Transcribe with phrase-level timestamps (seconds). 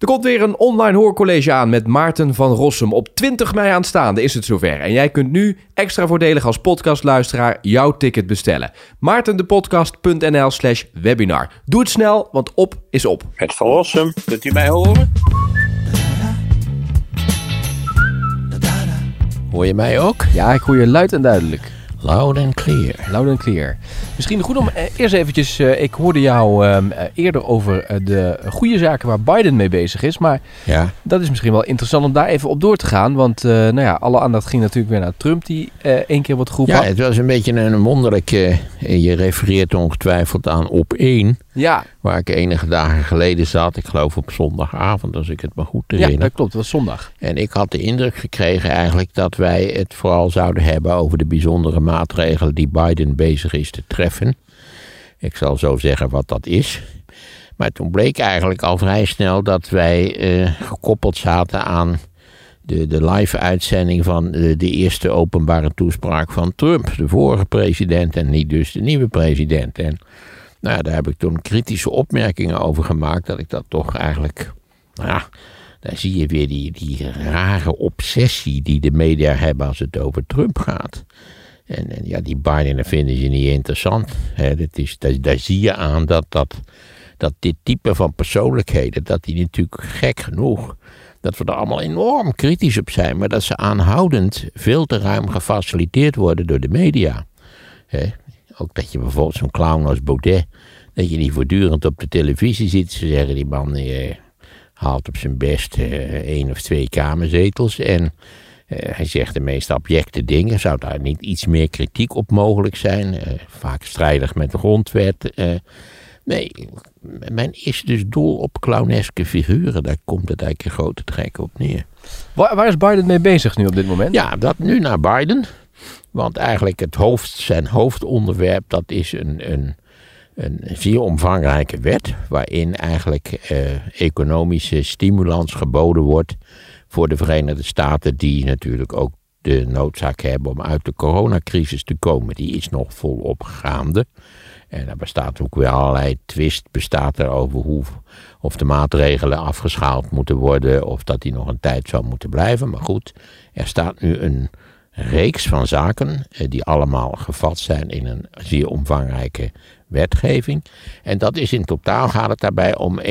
[0.00, 2.92] Er komt weer een online hoorcollege aan met Maarten van Rossum.
[2.92, 4.80] Op 20 mei aanstaande is het zover.
[4.80, 8.70] En jij kunt nu extra voordelig als podcastluisteraar jouw ticket bestellen.
[8.98, 11.50] maartendepodcast.nl slash webinar.
[11.64, 13.22] Doe het snel, want op is op.
[13.34, 15.12] Het Van Rossum, kunt u mij horen?
[19.50, 20.24] Hoor je mij ook?
[20.32, 21.79] Ja, ik hoor je luid en duidelijk.
[22.02, 22.94] Loud and clear.
[23.10, 23.76] Loud and clear.
[24.16, 25.58] Misschien goed om eh, eerst eventjes...
[25.58, 30.02] eh, ik hoorde jou ehm, eh, eerder over de goede zaken waar Biden mee bezig
[30.02, 30.18] is.
[30.18, 33.14] Maar Ja, dat is misschien wel interessant om daar even op door te gaan.
[33.14, 35.46] Want nou ja, alle aandacht ging natuurlijk weer naar Trump...
[35.46, 35.72] die
[36.06, 36.84] één keer wat groep ja had.
[36.84, 38.30] het was een beetje een wonderlijk...
[38.80, 43.76] eh, je refereert ongetwijfeld aan op 1, Ja, waar ik enige dagen geleden zat.
[43.76, 46.20] Ik geloof op zondagavond, als ik het me goed ja, herinner.
[46.20, 46.52] dat klopt.
[46.52, 47.12] Dat was zondag.
[47.18, 51.26] En ik had de indruk gekregen eigenlijk dat wij het vooral zouden hebben over de
[51.26, 54.36] bijzondere maatregelen die Biden bezig is te treffen.
[55.18, 56.82] Ik zal zo zeggen wat dat is.
[57.56, 61.98] Maar toen bleek eigenlijk al vrij snel dat wij eh, gekoppeld zaten aan
[62.62, 68.30] de, de live-uitzending van de, de eerste openbare toespraak van Trump, de vorige president, en
[68.30, 69.78] niet dus de nieuwe president.
[69.78, 69.98] En
[70.60, 74.52] nou, daar heb ik toen kritische opmerkingen over gemaakt, dat ik dat toch eigenlijk,
[74.94, 75.28] nou ja,
[75.80, 80.22] daar zie je weer die, die rare obsessie die de media hebben als het over
[80.26, 81.04] Trump gaat.
[81.70, 84.08] En, en ja, die Biden dat vinden ze niet interessant.
[84.36, 86.60] Dat is, daar, daar zie je aan dat, dat,
[87.16, 90.76] dat dit type van persoonlijkheden, dat die natuurlijk gek genoeg,
[91.20, 95.28] dat we er allemaal enorm kritisch op zijn, maar dat ze aanhoudend veel te ruim
[95.28, 97.26] gefaciliteerd worden door de media.
[98.56, 100.46] Ook dat je bijvoorbeeld zo'n clown als Baudet,
[100.94, 102.92] dat je die voortdurend op de televisie ziet.
[102.92, 104.14] Ze zeggen die man eh,
[104.72, 108.12] haalt op zijn best eh, één of twee kamerzetels en
[108.76, 110.60] hij zegt de meest abjecte dingen.
[110.60, 113.14] Zou daar niet iets meer kritiek op mogelijk zijn?
[113.14, 115.30] Eh, vaak strijdig met de grondwet.
[115.34, 115.54] eh.
[116.24, 116.50] nee,
[117.32, 119.82] men is dus dol op clowneske figuren.
[119.82, 121.84] Daar komt het eigenlijk in grote trekken op neer.
[122.32, 124.14] Waar, waar is Biden mee bezig nu op dit moment?
[124.14, 125.44] Ja, dat nu naar Biden.
[126.10, 129.74] Want eigenlijk het hoofd, zijn hoofdonderwerp, dat is een, een,
[130.34, 132.14] een zeer omvangrijke wet.
[132.28, 136.36] Waarin eigenlijk eh, economische stimulans geboden wordt
[136.90, 138.16] voor de Verenigde Staten.
[138.16, 142.34] Die natuurlijk ook de noodzaak hebben om uit de coronacrisis te komen.
[142.34, 144.06] Die is nog volop gaande.
[144.68, 147.82] En er bestaat ook weer allerlei twist bestaat er over hoe,
[148.40, 152.70] of de maatregelen afgeschaald moeten worden of dat die nog een tijd zou moeten blijven.
[152.70, 153.12] Maar goed,
[153.52, 154.50] er staat nu een
[154.90, 159.52] reeks van zaken eh, die allemaal gevat zijn in een zeer omvangrijke
[159.86, 160.64] wetgeving.
[161.02, 163.06] En dat is in totaal gaat het daarbij om 1,9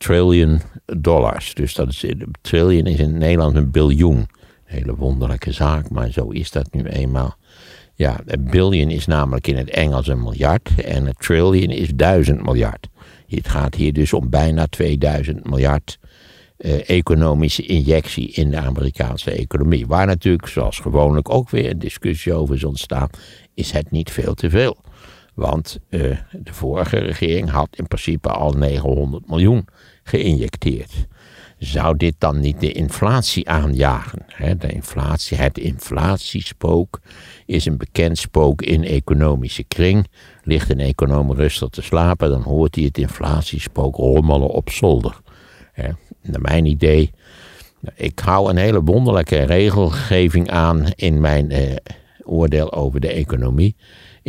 [0.00, 1.54] triljoen dollars.
[1.54, 2.04] Dus dat is,
[2.40, 4.16] triljoen is in Nederland een biljoen.
[4.16, 4.26] Een
[4.64, 7.36] hele wonderlijke zaak, maar zo is dat nu eenmaal.
[7.94, 12.42] Ja, een billion is namelijk in het Engels een miljard en een trillion is duizend
[12.42, 12.88] miljard.
[13.26, 15.98] Het gaat hier dus om bijna 2000 miljard
[16.56, 19.86] eh, economische injectie in de Amerikaanse economie.
[19.86, 23.08] Waar natuurlijk, zoals gewoonlijk ook weer een discussie over is ontstaan,
[23.54, 24.76] is het niet veel te veel.
[25.40, 26.00] Want eh,
[26.32, 29.66] de vorige regering had in principe al 900 miljoen
[30.02, 31.06] geïnjecteerd.
[31.58, 34.26] Zou dit dan niet de inflatie aanjagen?
[34.58, 37.00] De inflatie, het inflatiespook
[37.46, 40.06] is een bekend spook in economische kring.
[40.42, 45.20] Ligt een econoom rustig te slapen, dan hoort hij het inflatiespook rommelen op zolder.
[45.72, 45.88] Hè,
[46.22, 47.10] naar mijn idee,
[47.94, 51.76] ik hou een hele wonderlijke regelgeving aan in mijn eh,
[52.24, 53.76] oordeel over de economie.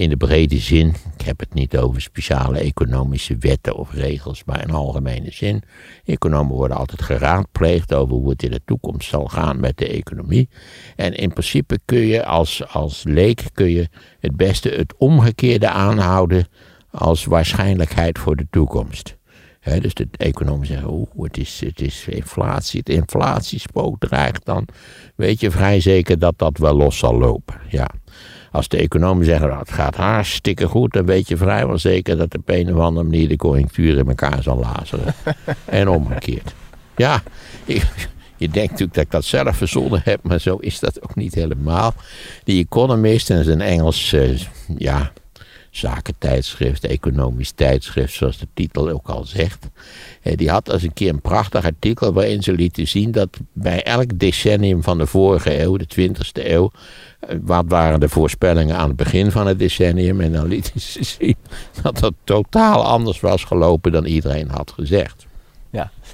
[0.02, 4.62] In de brede zin, ik heb het niet over speciale economische wetten of regels, maar
[4.62, 5.64] in algemene zin.
[6.06, 10.50] Economen worden altijd geraadpleegd over hoe het in de toekomst zal gaan met de economie.
[10.96, 13.90] En in principe kun je als, als leek kun je
[14.20, 16.48] het beste het omgekeerde aanhouden
[16.92, 19.18] als waarschijnlijkheid voor de toekomst.
[19.80, 24.68] Dus de economen zeggen, oeh, het is, het is inflatie, het inflatiespook dreigt, dan
[25.16, 27.62] weet je vrij zeker dat dat wel los zal lopen.
[27.70, 27.90] Ja.
[28.52, 32.38] Als de economen zeggen, nou, het gaat hartstikke goed, dan weet je vrijwel zeker dat
[32.38, 35.14] op een of andere manier de conjunctuur in elkaar zal lazeren.
[35.66, 36.54] en omgekeerd.
[36.96, 37.24] Ja,
[37.66, 41.16] ik, je denkt natuurlijk dat ik dat zelf verzonnen heb, maar zo is dat ook
[41.16, 41.94] niet helemaal.
[42.44, 44.40] The Economist, en dat is een Engels, eh,
[44.78, 45.12] ja,
[45.72, 49.70] zakentijdschrift, economisch tijdschrift, zoals de titel ook al zegt.
[50.22, 53.84] Eh, Die had als een keer een prachtig artikel waarin ze lieten zien dat bij
[53.84, 56.72] elk decennium van de vorige eeuw, de 20ste eeuw,
[57.20, 60.22] eh, wat waren de voorspellingen aan het begin van het decennium.
[60.22, 61.38] En dan lieten ze zien
[61.82, 65.30] dat dat totaal anders was gelopen dan iedereen had gezegd.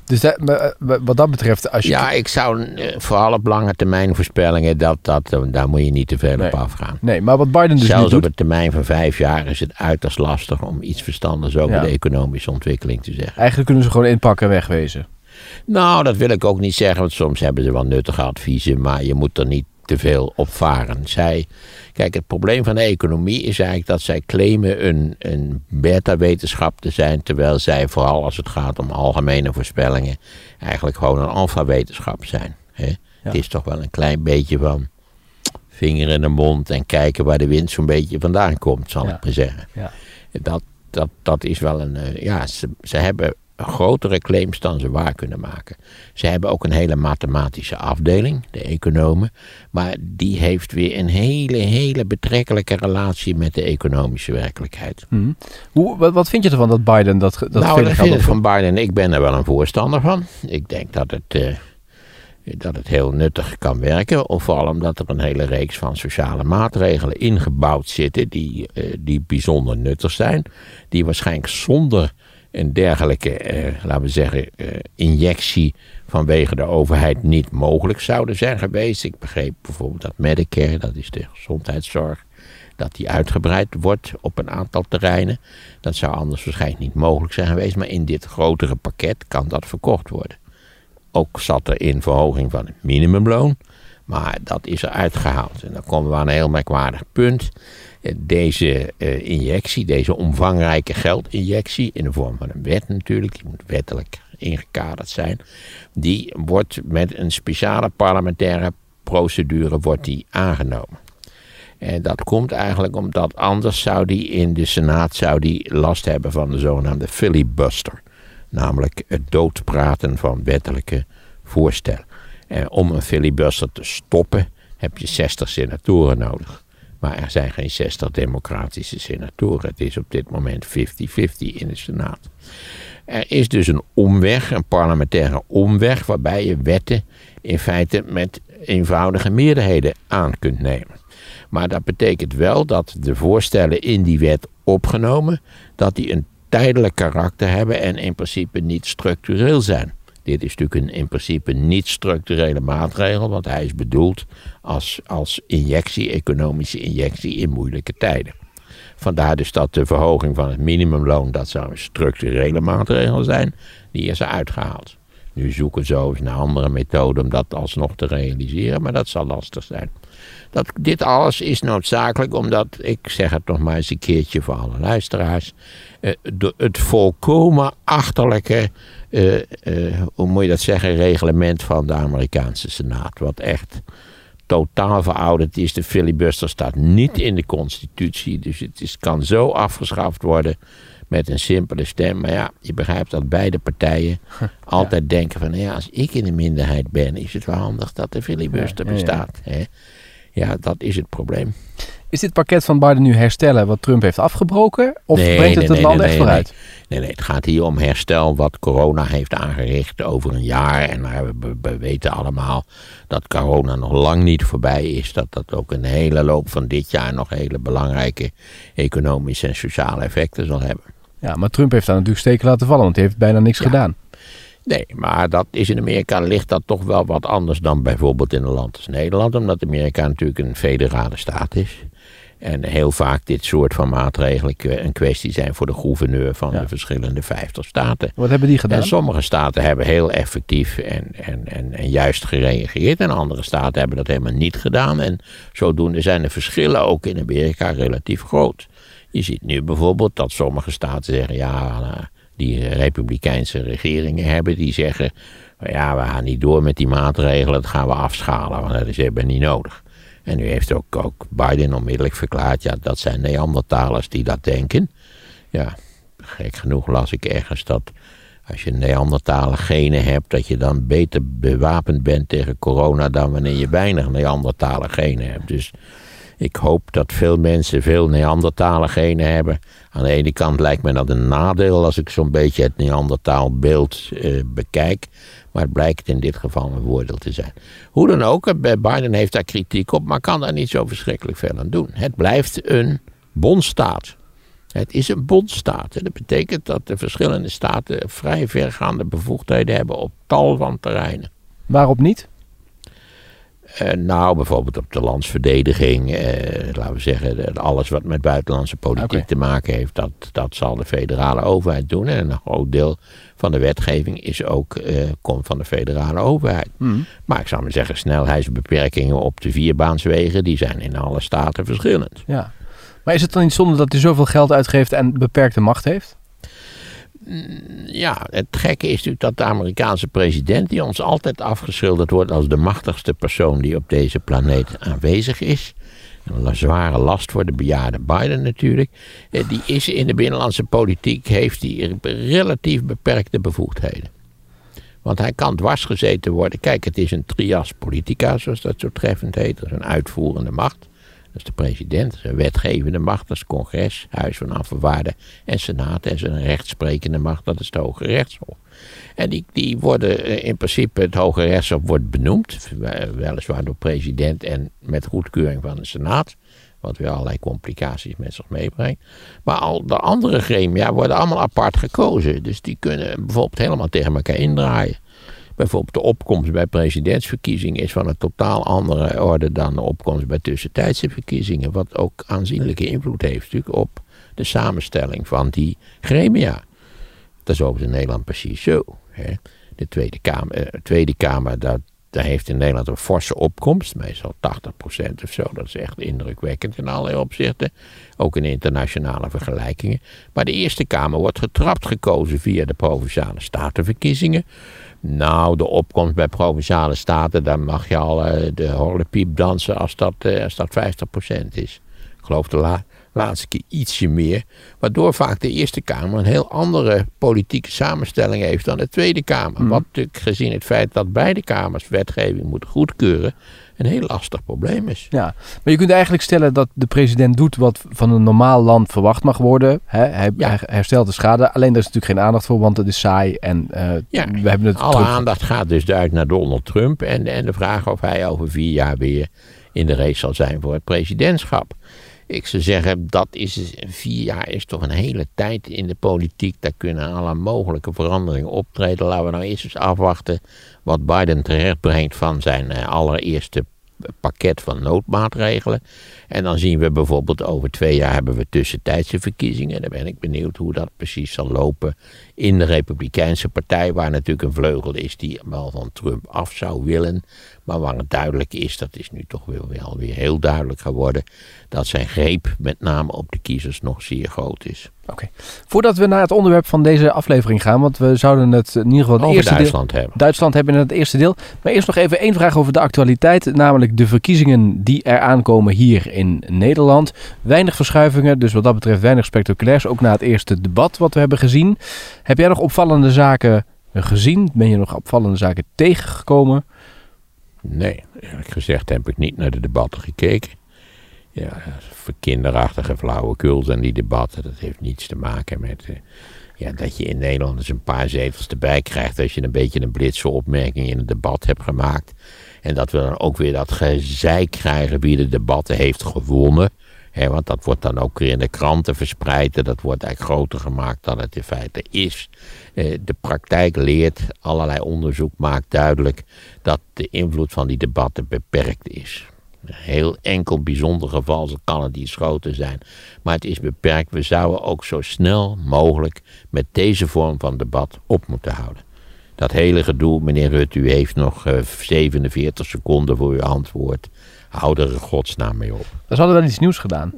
[0.07, 1.89] Dus dat, eh, wat dat betreft, als je...
[1.89, 5.91] Ja, ik zou eh, vooral op lange termijn voorspellingen, dat, dat, eh, daar moet je
[5.91, 6.47] niet te veel Nee.
[6.47, 6.97] op afgaan.
[7.01, 8.25] Nee, maar wat Biden dus Zelfs nu op doet...
[8.25, 11.81] een termijn van vijf jaar is het uiterst lastig om iets verstandigs over Ja.
[11.81, 13.35] de economische ontwikkeling te zeggen.
[13.35, 15.07] Eigenlijk kunnen ze gewoon inpakken en wegwezen.
[15.65, 19.03] Nou, dat wil ik ook niet zeggen, want soms hebben ze wel nuttige adviezen, maar
[19.03, 21.07] je moet er niet te veel op varen.
[21.07, 21.45] Zij,
[21.93, 26.89] kijk, het probleem van de economie is eigenlijk dat zij claimen een, een beta-wetenschap te
[26.89, 30.17] zijn, terwijl zij vooral als het gaat om algemene voorspellingen
[30.59, 32.55] eigenlijk gewoon een alfa-wetenschap zijn.
[32.71, 32.91] Hè?
[33.21, 34.87] Het is toch wel een klein beetje van
[35.69, 39.15] vinger in de mond en kijken waar de wind zo'n beetje vandaan komt, zal Ja.
[39.15, 39.67] ik maar zeggen.
[39.73, 39.91] Ja.
[40.41, 41.95] Dat, dat, dat is wel een.
[41.95, 45.75] eh, ja, ze, ze hebben grotere claims dan ze waar kunnen maken.
[46.13, 49.31] Ze hebben ook een hele mathematische afdeling, de economen.
[49.71, 55.05] Maar die heeft weer een hele, hele betrekkelijke relatie met de economische werkelijkheid.
[55.09, 55.31] Hm.
[55.71, 58.41] Hoe, wat, wat vind je ervan dat Biden dat, dat nou, dat vind ik van
[58.41, 58.77] Biden.
[58.77, 60.23] Ik ben er wel een voorstander van.
[60.47, 61.23] Ik denk dat het.
[61.27, 61.55] eh,
[62.57, 64.29] dat het heel nuttig kan werken.
[64.29, 68.29] Of vooral omdat er een hele reeks van sociale maatregelen ingebouwd zitten.
[68.29, 70.43] die, eh, die bijzonder nuttig zijn.
[70.89, 72.13] Die waarschijnlijk zonder
[72.57, 75.75] een dergelijke, eh, laten we zeggen, eh, injectie
[76.07, 79.03] vanwege de overheid niet mogelijk zouden zijn geweest.
[79.03, 82.25] Ik begreep bijvoorbeeld dat Medicare, dat is de gezondheidszorg,
[82.75, 85.39] dat die uitgebreid wordt op een aantal terreinen.
[85.81, 89.65] Dat zou anders waarschijnlijk niet mogelijk zijn geweest, maar in dit grotere pakket kan dat
[89.65, 90.37] verkocht worden.
[91.11, 93.57] Ook zat er in verhoging van het minimumloon,
[94.05, 95.63] maar dat is er uitgehaald.
[95.63, 97.49] En dan komen we aan een heel merkwaardig punt.
[98.01, 103.49] Eh, Deze eh, injectie, deze omvangrijke geldinjectie, in de vorm van een wet natuurlijk, die
[103.49, 105.39] moet wettelijk ingekaderd zijn,
[105.93, 108.73] die wordt met een speciale parlementaire
[109.03, 110.99] procedure wordt die aangenomen.
[111.77, 116.31] En dat komt eigenlijk omdat anders zou die in de Senaat zou die last hebben
[116.31, 118.01] van de zogenaamde filibuster.
[118.49, 121.05] Namelijk het doodpraten van wettelijke
[121.43, 122.05] voorstellen.
[122.47, 126.63] En om een filibuster te stoppen heb je 60 senatoren nodig.
[126.99, 129.69] Maar er zijn geen 60 democratische senatoren.
[129.69, 130.69] Het is op dit moment 50-50
[131.37, 132.29] in de Senaat.
[133.05, 137.03] Er is dus een omweg, een parlementaire omweg, waarbij je wetten
[137.41, 140.95] in feite met eenvoudige meerderheden aan kunt nemen.
[141.49, 145.41] Maar dat betekent wel dat de voorstellen in die wet opgenomen,
[145.75, 149.93] dat die een tijdelijk karakter hebben en in principe niet structureel zijn.
[150.27, 154.25] Dit is natuurlijk een in principe niet structurele maatregel, want hij is bedoeld
[154.61, 158.33] als, als injectie, economische injectie in moeilijke tijden.
[158.95, 163.55] Vandaar dus dat de verhoging van het minimumloon, dat zou een structurele maatregel zijn,
[163.91, 164.97] die is uitgehaald.
[165.33, 169.25] Nu zoeken ze eens naar andere methoden om dat alsnog te realiseren, maar dat zal
[169.25, 169.89] lastig zijn.
[170.57, 174.55] Dat, dit alles is noodzakelijk omdat, ik zeg het nog maar eens een keertje voor
[174.55, 175.53] alle luisteraars,
[175.99, 178.69] eh, de- het volkomen achterlijke,
[179.09, 183.19] eh, eh, hoe moet je dat zeggen, reglement van de Amerikaanse Senaat.
[183.19, 183.81] Wat echt
[184.45, 185.73] totaal verouderd is.
[185.73, 190.55] De filibuster staat niet in de constitutie, dus het is, kan zo afgeschaft worden
[191.07, 192.19] met een simpele stem.
[192.19, 194.19] Maar ja, je begrijpt dat beide partijen
[194.63, 198.11] altijd denken van, ja, als ik in de minderheid ben, is het wel handig dat
[198.11, 198.91] de filibuster ja.
[198.91, 199.39] bestaat.
[199.43, 199.63] Hè?
[200.37, 201.53] Ja, dat is het probleem.
[202.09, 204.93] Is dit pakket van Biden nu herstellen wat Trump heeft afgebroken?
[205.05, 206.53] Of Nee, brengt het nee, het land nee, echt nee, vooruit?
[206.89, 210.81] Nee, nee, het gaat hier om herstel wat corona heeft aangericht over een jaar.
[210.81, 212.65] En nou, we, we weten allemaal
[213.07, 215.13] dat corona nog lang niet voorbij is.
[215.13, 218.31] Dat dat ook in de hele loop van dit jaar nog hele belangrijke
[218.75, 220.83] economische en sociale effecten zal hebben.
[221.19, 223.65] Ja, maar Trump heeft daar natuurlijk steken laten vallen, want hij heeft bijna niks Ja.
[223.65, 223.95] gedaan.
[224.67, 228.43] Nee, maar dat is in Amerika ligt dat toch wel wat anders dan bijvoorbeeld in
[228.43, 229.35] een land als Nederland.
[229.35, 231.77] Omdat Amerika natuurlijk een federale staat is.
[232.37, 234.55] En heel vaak dit soort van maatregelen
[234.85, 236.59] een kwestie zijn voor de gouverneur van Ja.
[236.59, 238.11] de verschillende 50 staten.
[238.15, 238.79] Wat hebben die gedaan?
[238.79, 242.99] En sommige staten hebben heel effectief en, en, en, en juist gereageerd.
[242.99, 244.99] En andere staten hebben dat helemaal niet gedaan.
[244.99, 245.19] En
[245.53, 248.67] zodoende zijn de verschillen ook in Amerika relatief groot.
[249.11, 255.11] Je ziet nu bijvoorbeeld dat sommige staten zeggen: ja, die republikeinse regeringen hebben, die zeggen:
[255.59, 258.97] ja, we gaan niet door met die maatregelen, dat gaan we afschalen, want dat is
[258.97, 259.83] helemaal niet nodig.
[260.23, 264.89] En nu heeft ook, ook Biden onmiddellijk verklaard: ja, dat zijn Neandertalers die dat denken.
[265.49, 265.75] Ja,
[266.17, 267.91] gek genoeg las ik ergens dat
[268.47, 273.55] als je Neandertalen genen hebt, dat je dan beter bewapend bent tegen corona dan wanneer
[273.55, 275.47] je weinig Neandertalen genen hebt.
[275.47, 275.71] Dus
[276.37, 279.59] ik hoop dat veel mensen veel Neandertalen genen hebben.
[279.89, 284.09] Aan de ene kant lijkt me dat een nadeel als ik zo'n beetje het Neandertaalbeeld
[284.13, 285.07] eh, bekijk.
[285.51, 287.53] Maar het blijkt in dit geval een voordeel te zijn.
[287.91, 291.37] Hoe dan ook, eh, Biden heeft daar kritiek op, maar kan daar niet zo verschrikkelijk
[291.37, 291.89] veel aan doen.
[291.91, 292.99] Het blijft een
[293.31, 294.15] bondstaat.
[294.67, 296.03] Het is een bondstaat.
[296.03, 301.31] Dat betekent dat de verschillende staten vrij vergaande bevoegdheden hebben op tal van terreinen.
[301.65, 302.27] Waarop niet?
[303.81, 306.19] Uh, nou, bijvoorbeeld op de landsverdediging, uh,
[306.73, 309.25] laten we zeggen, alles wat met buitenlandse politiek okay.
[309.25, 312.07] te maken heeft, dat, dat zal de federale overheid doen.
[312.07, 312.97] En een groot deel
[313.35, 316.69] van de wetgeving is ook, uh, komt van de federale overheid.
[316.77, 317.05] Hmm.
[317.25, 322.23] Maar ik zou maar zeggen, snelheidsbeperkingen op de vierbaanswegen, die zijn in alle staten verschillend.
[322.25, 322.51] Ja.
[323.03, 326.17] Maar is het dan niet zonde dat hij zoveel geld uitgeeft en beperkte macht heeft?
[327.85, 332.47] Ja, het gekke is natuurlijk dat de Amerikaanse president, die ons altijd afgeschilderd wordt als
[332.47, 335.73] de machtigste persoon die op deze planeet aanwezig is.
[336.43, 338.89] Een zware last voor de bejaarde Biden natuurlijk.
[339.31, 344.09] eh, Die is in de binnenlandse politiek, heeft hij relatief beperkte bevoegdheden.
[345.01, 346.59] Want hij kan dwarsgezeten worden.
[346.59, 349.71] Kijk, het is een trias politica, zoals dat zo treffend heet.
[349.71, 350.87] Een uitvoerende macht.
[351.37, 355.15] Is de president, een wetgevende macht, dat is het congres, huis van afgevaarden
[355.45, 356.05] en senaat.
[356.05, 358.57] En een rechtsprekende macht, dat is het hoge rechtshof.
[359.15, 362.69] En die, die worden eh, in principe, het hoge rechtshof wordt benoemd,
[363.15, 366.35] weliswaar door president en met goedkeuring van de senaat.
[366.79, 369.01] Wat weer allerlei complicaties met zich meebrengt.
[369.43, 372.43] Maar al de andere gremia worden allemaal apart gekozen.
[372.43, 374.97] Dus die kunnen bijvoorbeeld helemaal tegen elkaar indraaien.
[375.57, 380.39] Bijvoorbeeld de opkomst bij presidentsverkiezingen is van een totaal andere orde dan de opkomst bij
[380.39, 381.71] tussentijdse verkiezingen.
[381.71, 384.01] Wat ook aanzienlijke invloed heeft natuurlijk op
[384.33, 386.63] de samenstelling van die gremia.
[387.43, 388.83] Dat is overigens in Nederland precies zo.
[389.09, 389.33] Hè.
[389.75, 394.33] De Tweede Kamer, eh, Tweede Kamer dat, dat heeft in Nederland een forse opkomst, meestal
[394.39, 395.43] 80% of zo.
[395.53, 397.71] Dat is echt indrukwekkend in allerlei opzichten.
[398.17, 400.01] Ook in internationale vergelijkingen.
[400.33, 404.43] Maar de Eerste Kamer wordt getrapt gekozen via de provinciale statenverkiezingen.
[405.09, 409.95] Nou, de opkomst bij provinciale staten, daar mag je al uh, de horlepiep dansen als
[409.95, 410.77] dat, uh, als dat
[411.43, 411.81] 50% is.
[411.93, 412.83] Ik geloof de la
[413.17, 414.43] laatste keer ietsje meer.
[414.79, 419.61] Waardoor vaak de Eerste Kamer een heel andere politieke samenstelling heeft dan de Tweede Kamer.
[419.61, 419.67] Mhm.
[419.67, 423.33] Wat natuurlijk gezien het feit dat beide kamers wetgeving moeten goedkeuren,
[423.77, 425.07] een heel lastig probleem is.
[425.09, 425.23] Ja,
[425.63, 429.23] maar je kunt eigenlijk stellen dat de president doet wat van een normaal land verwacht
[429.23, 429.79] mag worden.
[429.85, 430.47] Hij, Ja.
[430.49, 431.53] hij herstelt de schade.
[431.53, 433.33] Alleen daar is natuurlijk geen aandacht voor, want het is saai.
[433.35, 437.01] En eh, Ja, we hebben het Alle terug- aandacht gaat dus uit naar Donald Trump
[437.01, 439.27] en, en de vraag of hij over vier jaar weer
[439.71, 441.73] in de race zal zijn voor het presidentschap.
[442.27, 446.55] Ik zou zeggen, dat is, vier jaar is toch een hele tijd in de politiek.
[446.59, 449.07] Daar kunnen alle mogelijke veranderingen optreden.
[449.07, 450.39] Laten we nou eerst eens afwachten
[450.83, 453.63] wat Biden terecht brengt van zijn eh, allereerste
[454.19, 455.81] pakket van noodmaatregelen.
[456.27, 459.81] En dan zien we bijvoorbeeld over twee jaar hebben we tussentijdse verkiezingen.
[459.81, 461.95] Dan ben ik benieuwd hoe dat precies zal lopen
[462.35, 463.93] in de Republikeinse Partij.
[463.93, 467.23] Waar natuurlijk een vleugel is die wel van Trump af zou willen.
[467.67, 471.23] Maar waar het duidelijk is, dat is nu toch weer, wel weer heel duidelijk geworden.
[471.69, 474.91] Dat zijn greep met name op de kiezers nog zeer groot is.
[475.05, 475.29] Oké.
[475.67, 478.99] Voordat we naar het onderwerp van deze aflevering gaan, want we zouden het in ieder
[478.99, 479.59] geval het Over eerste deel...
[479.59, 480.11] Duitsland hebben.
[480.15, 481.35] Duitsland hebben in het eerste deel.
[481.61, 483.55] Maar eerst nog even één vraag over de actualiteit.
[483.55, 487.13] Namelijk de verkiezingen die er aankomen hier in Nederland.
[487.41, 489.87] Weinig verschuivingen, dus wat dat betreft weinig spectaculairs.
[489.87, 491.77] Ook na het eerste debat wat we hebben gezien.
[492.23, 494.49] Heb jij nog opvallende zaken gezien?
[494.53, 496.65] Ben je nog opvallende zaken tegengekomen?
[497.69, 500.51] Nee, eerlijk gezegd heb ik niet naar de debatten gekeken.
[501.31, 501.61] Ja,
[502.19, 504.43] kinderachtige flauwekul zijn die debatten.
[504.43, 505.95] Dat heeft niets te maken met eh,
[506.55, 509.19] ja, dat je in Nederland eens een paar zetels erbij krijgt.
[509.19, 512.13] Als je een beetje een blitse opmerking in het debat hebt gemaakt.
[512.61, 516.69] En dat we dan ook weer dat gezeik krijgen wie de debatten heeft gewonnen.
[517.25, 519.57] Want dat wordt dan ook weer in de kranten verspreid.
[519.57, 522.29] En dat wordt eigenlijk groter gemaakt dan het in feite is.
[522.73, 526.23] Eh, de praktijk leert, allerlei onderzoek maakt duidelijk
[526.61, 529.27] dat de invloed van die debatten beperkt is.
[529.65, 532.79] Een heel enkel bijzonder geval kan het iets groter zijn.
[533.21, 534.11] Maar het is beperkt.
[534.11, 538.86] We zouden ook zo snel mogelijk met deze vorm van debat op moeten houden.
[539.37, 544.09] Dat hele gedoe, meneer Rutte, u heeft nog eh, 47 seconden voor uw antwoord.
[544.49, 545.85] Hou er godsnaam mee op.
[546.07, 547.13] Dus hadden we wel iets nieuws gedaan.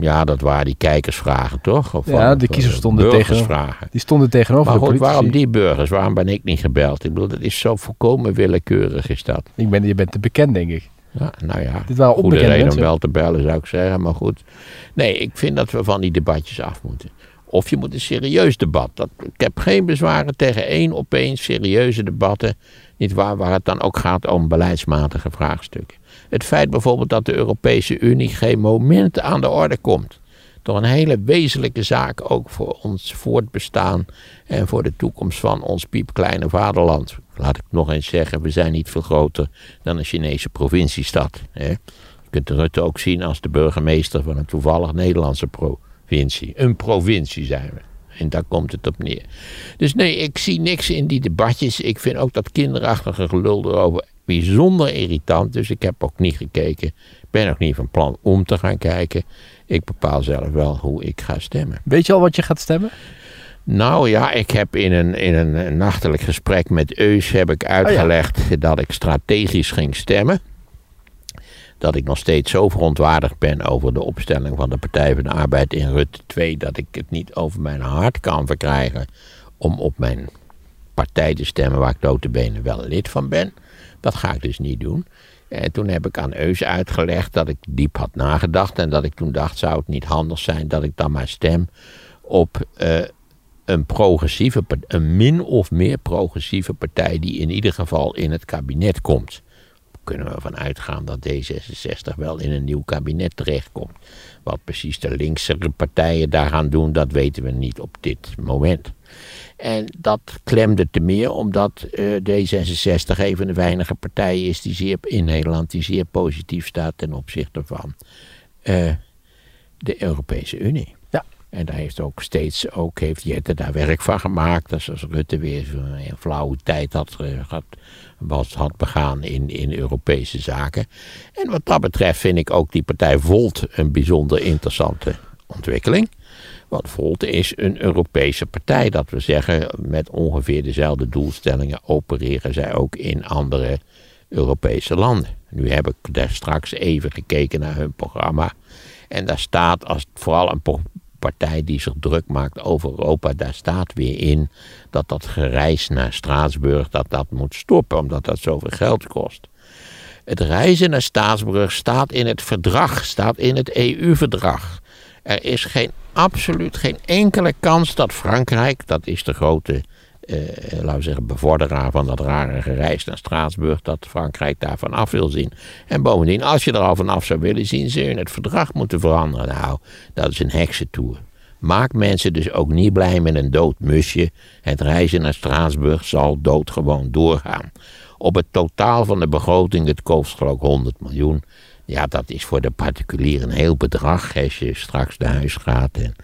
[0.00, 1.94] Ja, dat waren die kijkersvragen, toch?
[1.94, 3.68] Of Ja, de kiezers eh, stonden tegen-.
[3.90, 5.90] Die stonden tegenover Maar goed, waarom die burgers?
[5.90, 7.04] Waarom ben ik niet gebeld?
[7.04, 9.50] Ik bedoel, dat is zo volkomen willekeurig is dat.
[9.54, 10.90] Ik ben, je bent te bekend, denk ik.
[11.10, 14.00] Ja, nou ja, Dit waren goede reden om wel te bellen, zou ik zeggen.
[14.00, 14.42] Maar goed,
[14.94, 17.10] nee, ik vind dat we van die debatjes af moeten.
[17.48, 18.90] Of je moet een serieus debat.
[18.94, 22.56] Dat, ik heb geen bezwaren tegen één opeens serieuze debatten.
[22.96, 25.98] Niet waar, waar het dan ook gaat om beleidsmatige vraagstukken.
[26.28, 30.20] Het feit bijvoorbeeld dat de Europese Unie geen moment aan de orde komt.
[30.62, 34.06] Toch een hele wezenlijke zaak ook voor ons voortbestaan
[34.46, 37.16] en voor de toekomst van ons piepkleine vaderland.
[37.36, 39.48] Laat ik nog eens zeggen, we zijn niet veel groter
[39.82, 41.42] dan een Chinese provinciestad.
[41.50, 41.68] Hè?
[41.68, 41.78] Je
[42.30, 46.52] kunt Rutte ook zien als de burgemeester van een toevallig Nederlandse pro- provincie.
[46.54, 47.80] Een provincie zijn we.
[48.18, 49.22] En daar komt het op neer.
[49.76, 51.80] Dus nee, ik zie niks in die debatjes.
[51.80, 55.52] Ik vind ook dat kinderachtige gelul erover bijzonder irritant.
[55.52, 56.88] Dus ik heb ook niet gekeken.
[56.88, 59.22] Ik ben ook niet van plan om te gaan kijken.
[59.66, 61.78] Ik bepaal zelf wel hoe ik ga stemmen.
[61.84, 62.90] Weet je al wat je gaat stemmen?
[63.64, 68.60] Nou ja, ik heb in een, in een nachtelijk gesprek met Eus heb ik uitgelegd
[68.60, 70.40] dat ik strategisch ging stemmen.
[71.78, 75.30] Dat ik nog steeds zo verontwaardigd ben over de opstelling van de Partij van de
[75.30, 79.06] Arbeid in Rutte 2 dat ik het niet over mijn hart kan verkrijgen
[79.56, 80.28] om op mijn
[80.94, 83.54] partij te stemmen waar ik notabene wel lid van ben.
[84.00, 85.06] Dat ga ik dus niet doen.
[85.48, 89.14] En toen heb ik aan Eus uitgelegd dat ik diep had nagedacht en dat ik
[89.14, 91.68] toen dacht zou het niet handig zijn dat ik dan maar stem
[92.20, 93.00] op uh,
[93.64, 99.00] een progressieve, een min of meer progressieve partij die in ieder geval in het kabinet
[99.00, 99.42] komt.
[100.06, 103.96] Kunnen we ervan uitgaan dat D66 wel in een nieuw kabinet terechtkomt.
[104.42, 108.92] Wat precies de linkse partijen daar gaan doen, dat weten we niet op dit moment.
[109.56, 114.74] En dat klemde te meer omdat uh, D66 een van de weinige partijen is die
[114.74, 117.94] zeer, in Nederland die zeer positief staat ten opzichte van
[118.62, 118.92] uh,
[119.78, 120.95] de Europese Unie.
[121.56, 124.70] En daar heeft ook steeds, ook heeft Jette daar werk van gemaakt.
[124.70, 127.16] Dat als Rutte weer een flauwe tijd had,
[127.48, 127.64] had,
[128.18, 130.86] was, had begaan in, in Europese zaken.
[131.32, 135.14] En wat dat betreft vind ik ook die partij Volt een bijzonder interessante
[135.46, 136.10] ontwikkeling.
[136.68, 138.90] Want Volt is een Europese partij.
[138.90, 143.78] Dat we zeggen, met ongeveer dezelfde doelstellingen opereren zij ook in andere
[144.28, 145.30] Europese landen.
[145.50, 148.52] Nu heb ik daar straks even gekeken naar hun programma.
[149.08, 150.62] En daar staat als vooral een
[151.26, 154.50] partij die zich druk maakt over Europa, daar staat weer in
[154.90, 159.46] dat dat gereis naar Straatsburg, dat dat moet stoppen, omdat dat zoveel geld kost.
[160.24, 164.80] Het reizen naar Straatsburg staat in het verdrag, staat in het EU-verdrag.
[165.22, 169.82] Er is geen, absoluut geen enkele kans dat Frankrijk, dat is de grote
[170.26, 175.10] eh, laten we zeggen, bevorderaar van dat rare gereis naar Straatsburg, dat Frankrijk daarvan af
[175.10, 175.52] wil zien.
[175.86, 179.00] En bovendien, als je er al vanaf zou willen zien, ze in het verdrag moeten
[179.00, 179.48] veranderen.
[179.48, 179.78] Nou,
[180.14, 181.18] dat is een heksentoer.
[181.58, 184.30] Maak mensen dus ook niet blij met een dood musje.
[184.60, 187.72] Het reizen naar Straatsburg zal doodgewoon doorgaan.
[188.18, 191.42] Op het totaal van de begroting, het kost geloof 100 miljoen.
[191.84, 195.96] Ja, dat is voor de particulier een heel bedrag als je straks naar huis gaat
[195.96, 196.14] en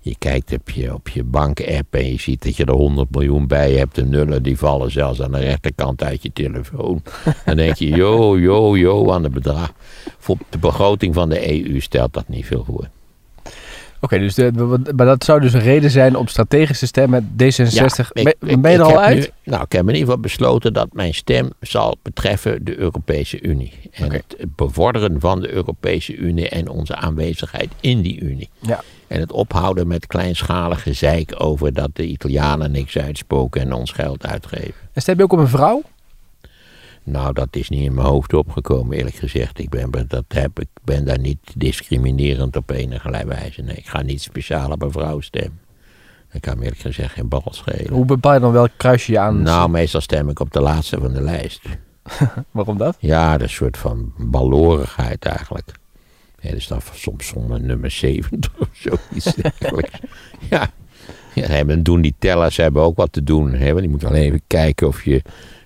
[0.00, 3.46] je kijkt op je, op je bank-app en je ziet dat je er 100 miljoen
[3.46, 3.94] bij hebt.
[3.94, 7.02] De nullen die vallen zelfs aan de rechterkant uit je telefoon.
[7.44, 9.72] Dan denk je, yo, yo, yo aan het bedrag.
[10.18, 12.88] Voor de begroting van de EU stelt dat niet veel voor.
[14.00, 14.36] Oké, dus
[14.96, 17.36] maar dat zou dus een reden zijn om strategische stemmen D66.
[18.12, 19.32] Ja, ben je er al uit?
[19.44, 23.72] nou, ik heb in ieder geval besloten dat mijn stem zal betreffen de Europese Unie.
[23.90, 28.50] En het bevorderen van de Europese Unie en onze aanwezigheid in die Unie.
[28.58, 28.82] Ja.
[29.06, 34.26] En het ophouden met kleinschalige zeik over dat de Italianen niks uitspoken en ons geld
[34.26, 34.74] uitgeven.
[34.92, 35.82] En stem je ook op een vrouw?
[37.10, 39.58] Nou, dat is niet in mijn hoofd opgekomen, eerlijk gezegd.
[39.58, 43.62] Ik ben, dat heb, ik ben daar niet discriminerend op enige wijze.
[43.62, 45.60] Nee, ik ga niet speciaal op een vrouw stemmen.
[46.32, 47.92] Ik kan me eerlijk gezegd geen bal schelen.
[47.92, 49.42] Hoe bepaal je dan welk kruisje je aan?
[49.42, 51.62] Nou, meestal stem ik op de laatste van de lijst.
[52.50, 52.96] Waarom dat?
[52.98, 55.72] Ja, dat is een soort van balorigheid eigenlijk.
[56.40, 59.34] Ja, dus dan soms zonder nummer 70 of zoiets
[60.50, 60.70] ja.
[61.34, 63.52] ja, dan doen die tellers hebben ook wat te doen.
[63.52, 63.74] Hè?
[63.74, 65.22] Die moeten alleen even kijken of je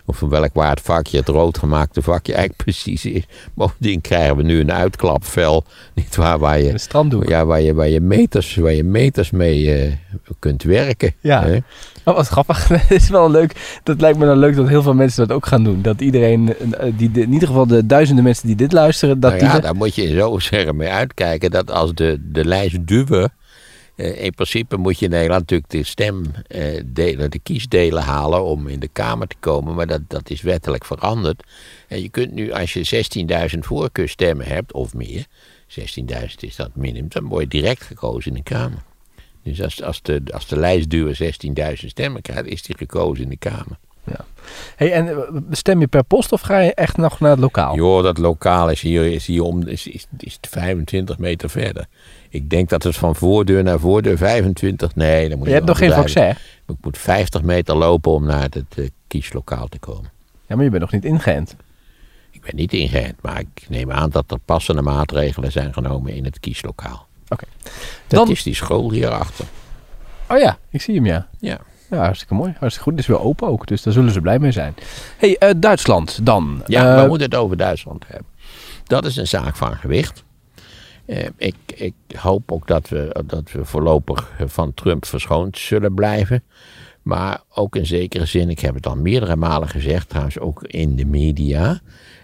[0.07, 3.23] of van welk waard vakje het roodgemaakte vakje eigenlijk precies is.
[3.55, 5.65] Bovendien krijgen we nu een uitklapvel,
[5.95, 6.79] niet waar, waar je,
[7.27, 9.93] ja, waar je, waar je, meters, waar je meters mee uh,
[10.39, 11.15] kunt werken.
[11.21, 11.59] Ja, hè?
[12.05, 12.67] Oh, wat grappig.
[12.69, 13.81] dat is wel leuk.
[13.83, 15.83] Dat lijkt me dan leuk dat heel veel mensen dat ook gaan doen.
[15.83, 19.21] Dat iedereen, eh, die, in ieder geval de duizenden mensen die dit luisteren.
[19.21, 22.87] Dat nou ja, daar moet je in zo'n mee uitkijken dat als de, de lijst
[22.87, 23.33] duwen
[23.97, 28.81] in principe moet je in Nederland natuurlijk de stemdelen, uh, de kiesdelen halen om in
[28.81, 29.75] de Kamer te komen.
[29.75, 31.43] Maar dat, dat is wettelijk veranderd.
[31.89, 33.05] En je kunt nu, als je
[33.53, 35.27] 16.000 voorkeurstemmen hebt of meer,
[35.81, 38.83] 16.000 is dat minimum, dan word je direct gekozen in de Kamer.
[39.43, 43.37] Dus als, als, de, als de lijstduur 16.000 stemmen krijgt, is die gekozen in de
[43.37, 43.79] Kamer.
[44.05, 44.25] Ja.
[44.77, 45.17] Hey, en eh,
[45.51, 47.77] stem je per post of ga je echt nog naar het lokaal?
[47.77, 51.87] Joh, dat lokaal is hier, is hier om, is, is, is 25 meter verder.
[52.35, 54.95] Ik denk dat het van voordeur naar voordeur 25.
[54.95, 55.53] Nee, dan moet je.
[55.53, 56.31] Je hebt nog geen vaccin.
[56.67, 60.11] Ik moet 50 meter lopen om naar het uh, kieslokaal te komen.
[60.47, 61.57] Ja, maar je bent nog niet ingeënt.
[62.31, 66.25] Ik ben niet ingeënt, maar ik neem aan dat er passende maatregelen zijn genomen in
[66.25, 67.07] het kieslokaal.
[67.29, 67.45] Oké.
[68.07, 69.47] Dat is die school hierachter.
[70.29, 71.29] Oh ja, ik zie hem ja.
[71.39, 71.59] Ja.
[71.91, 72.55] Ja, hartstikke mooi.
[72.59, 72.93] Hartstikke goed.
[72.93, 74.75] Het is weer open ook, dus daar zullen ze blij mee zijn.
[75.17, 76.63] hey, uh, Duitsland dan.
[76.67, 78.27] Ja, uh, we moeten het over Duitsland hebben.
[78.85, 80.24] Dat is een zaak van gewicht.
[81.07, 86.43] Eh, ik, ik hoop ook dat we, dat we voorlopig van Trump verschoond zullen blijven.
[87.03, 90.97] Maar ook in zekere zin, ik heb het al meerdere malen gezegd, trouwens ook in
[90.97, 91.81] de media,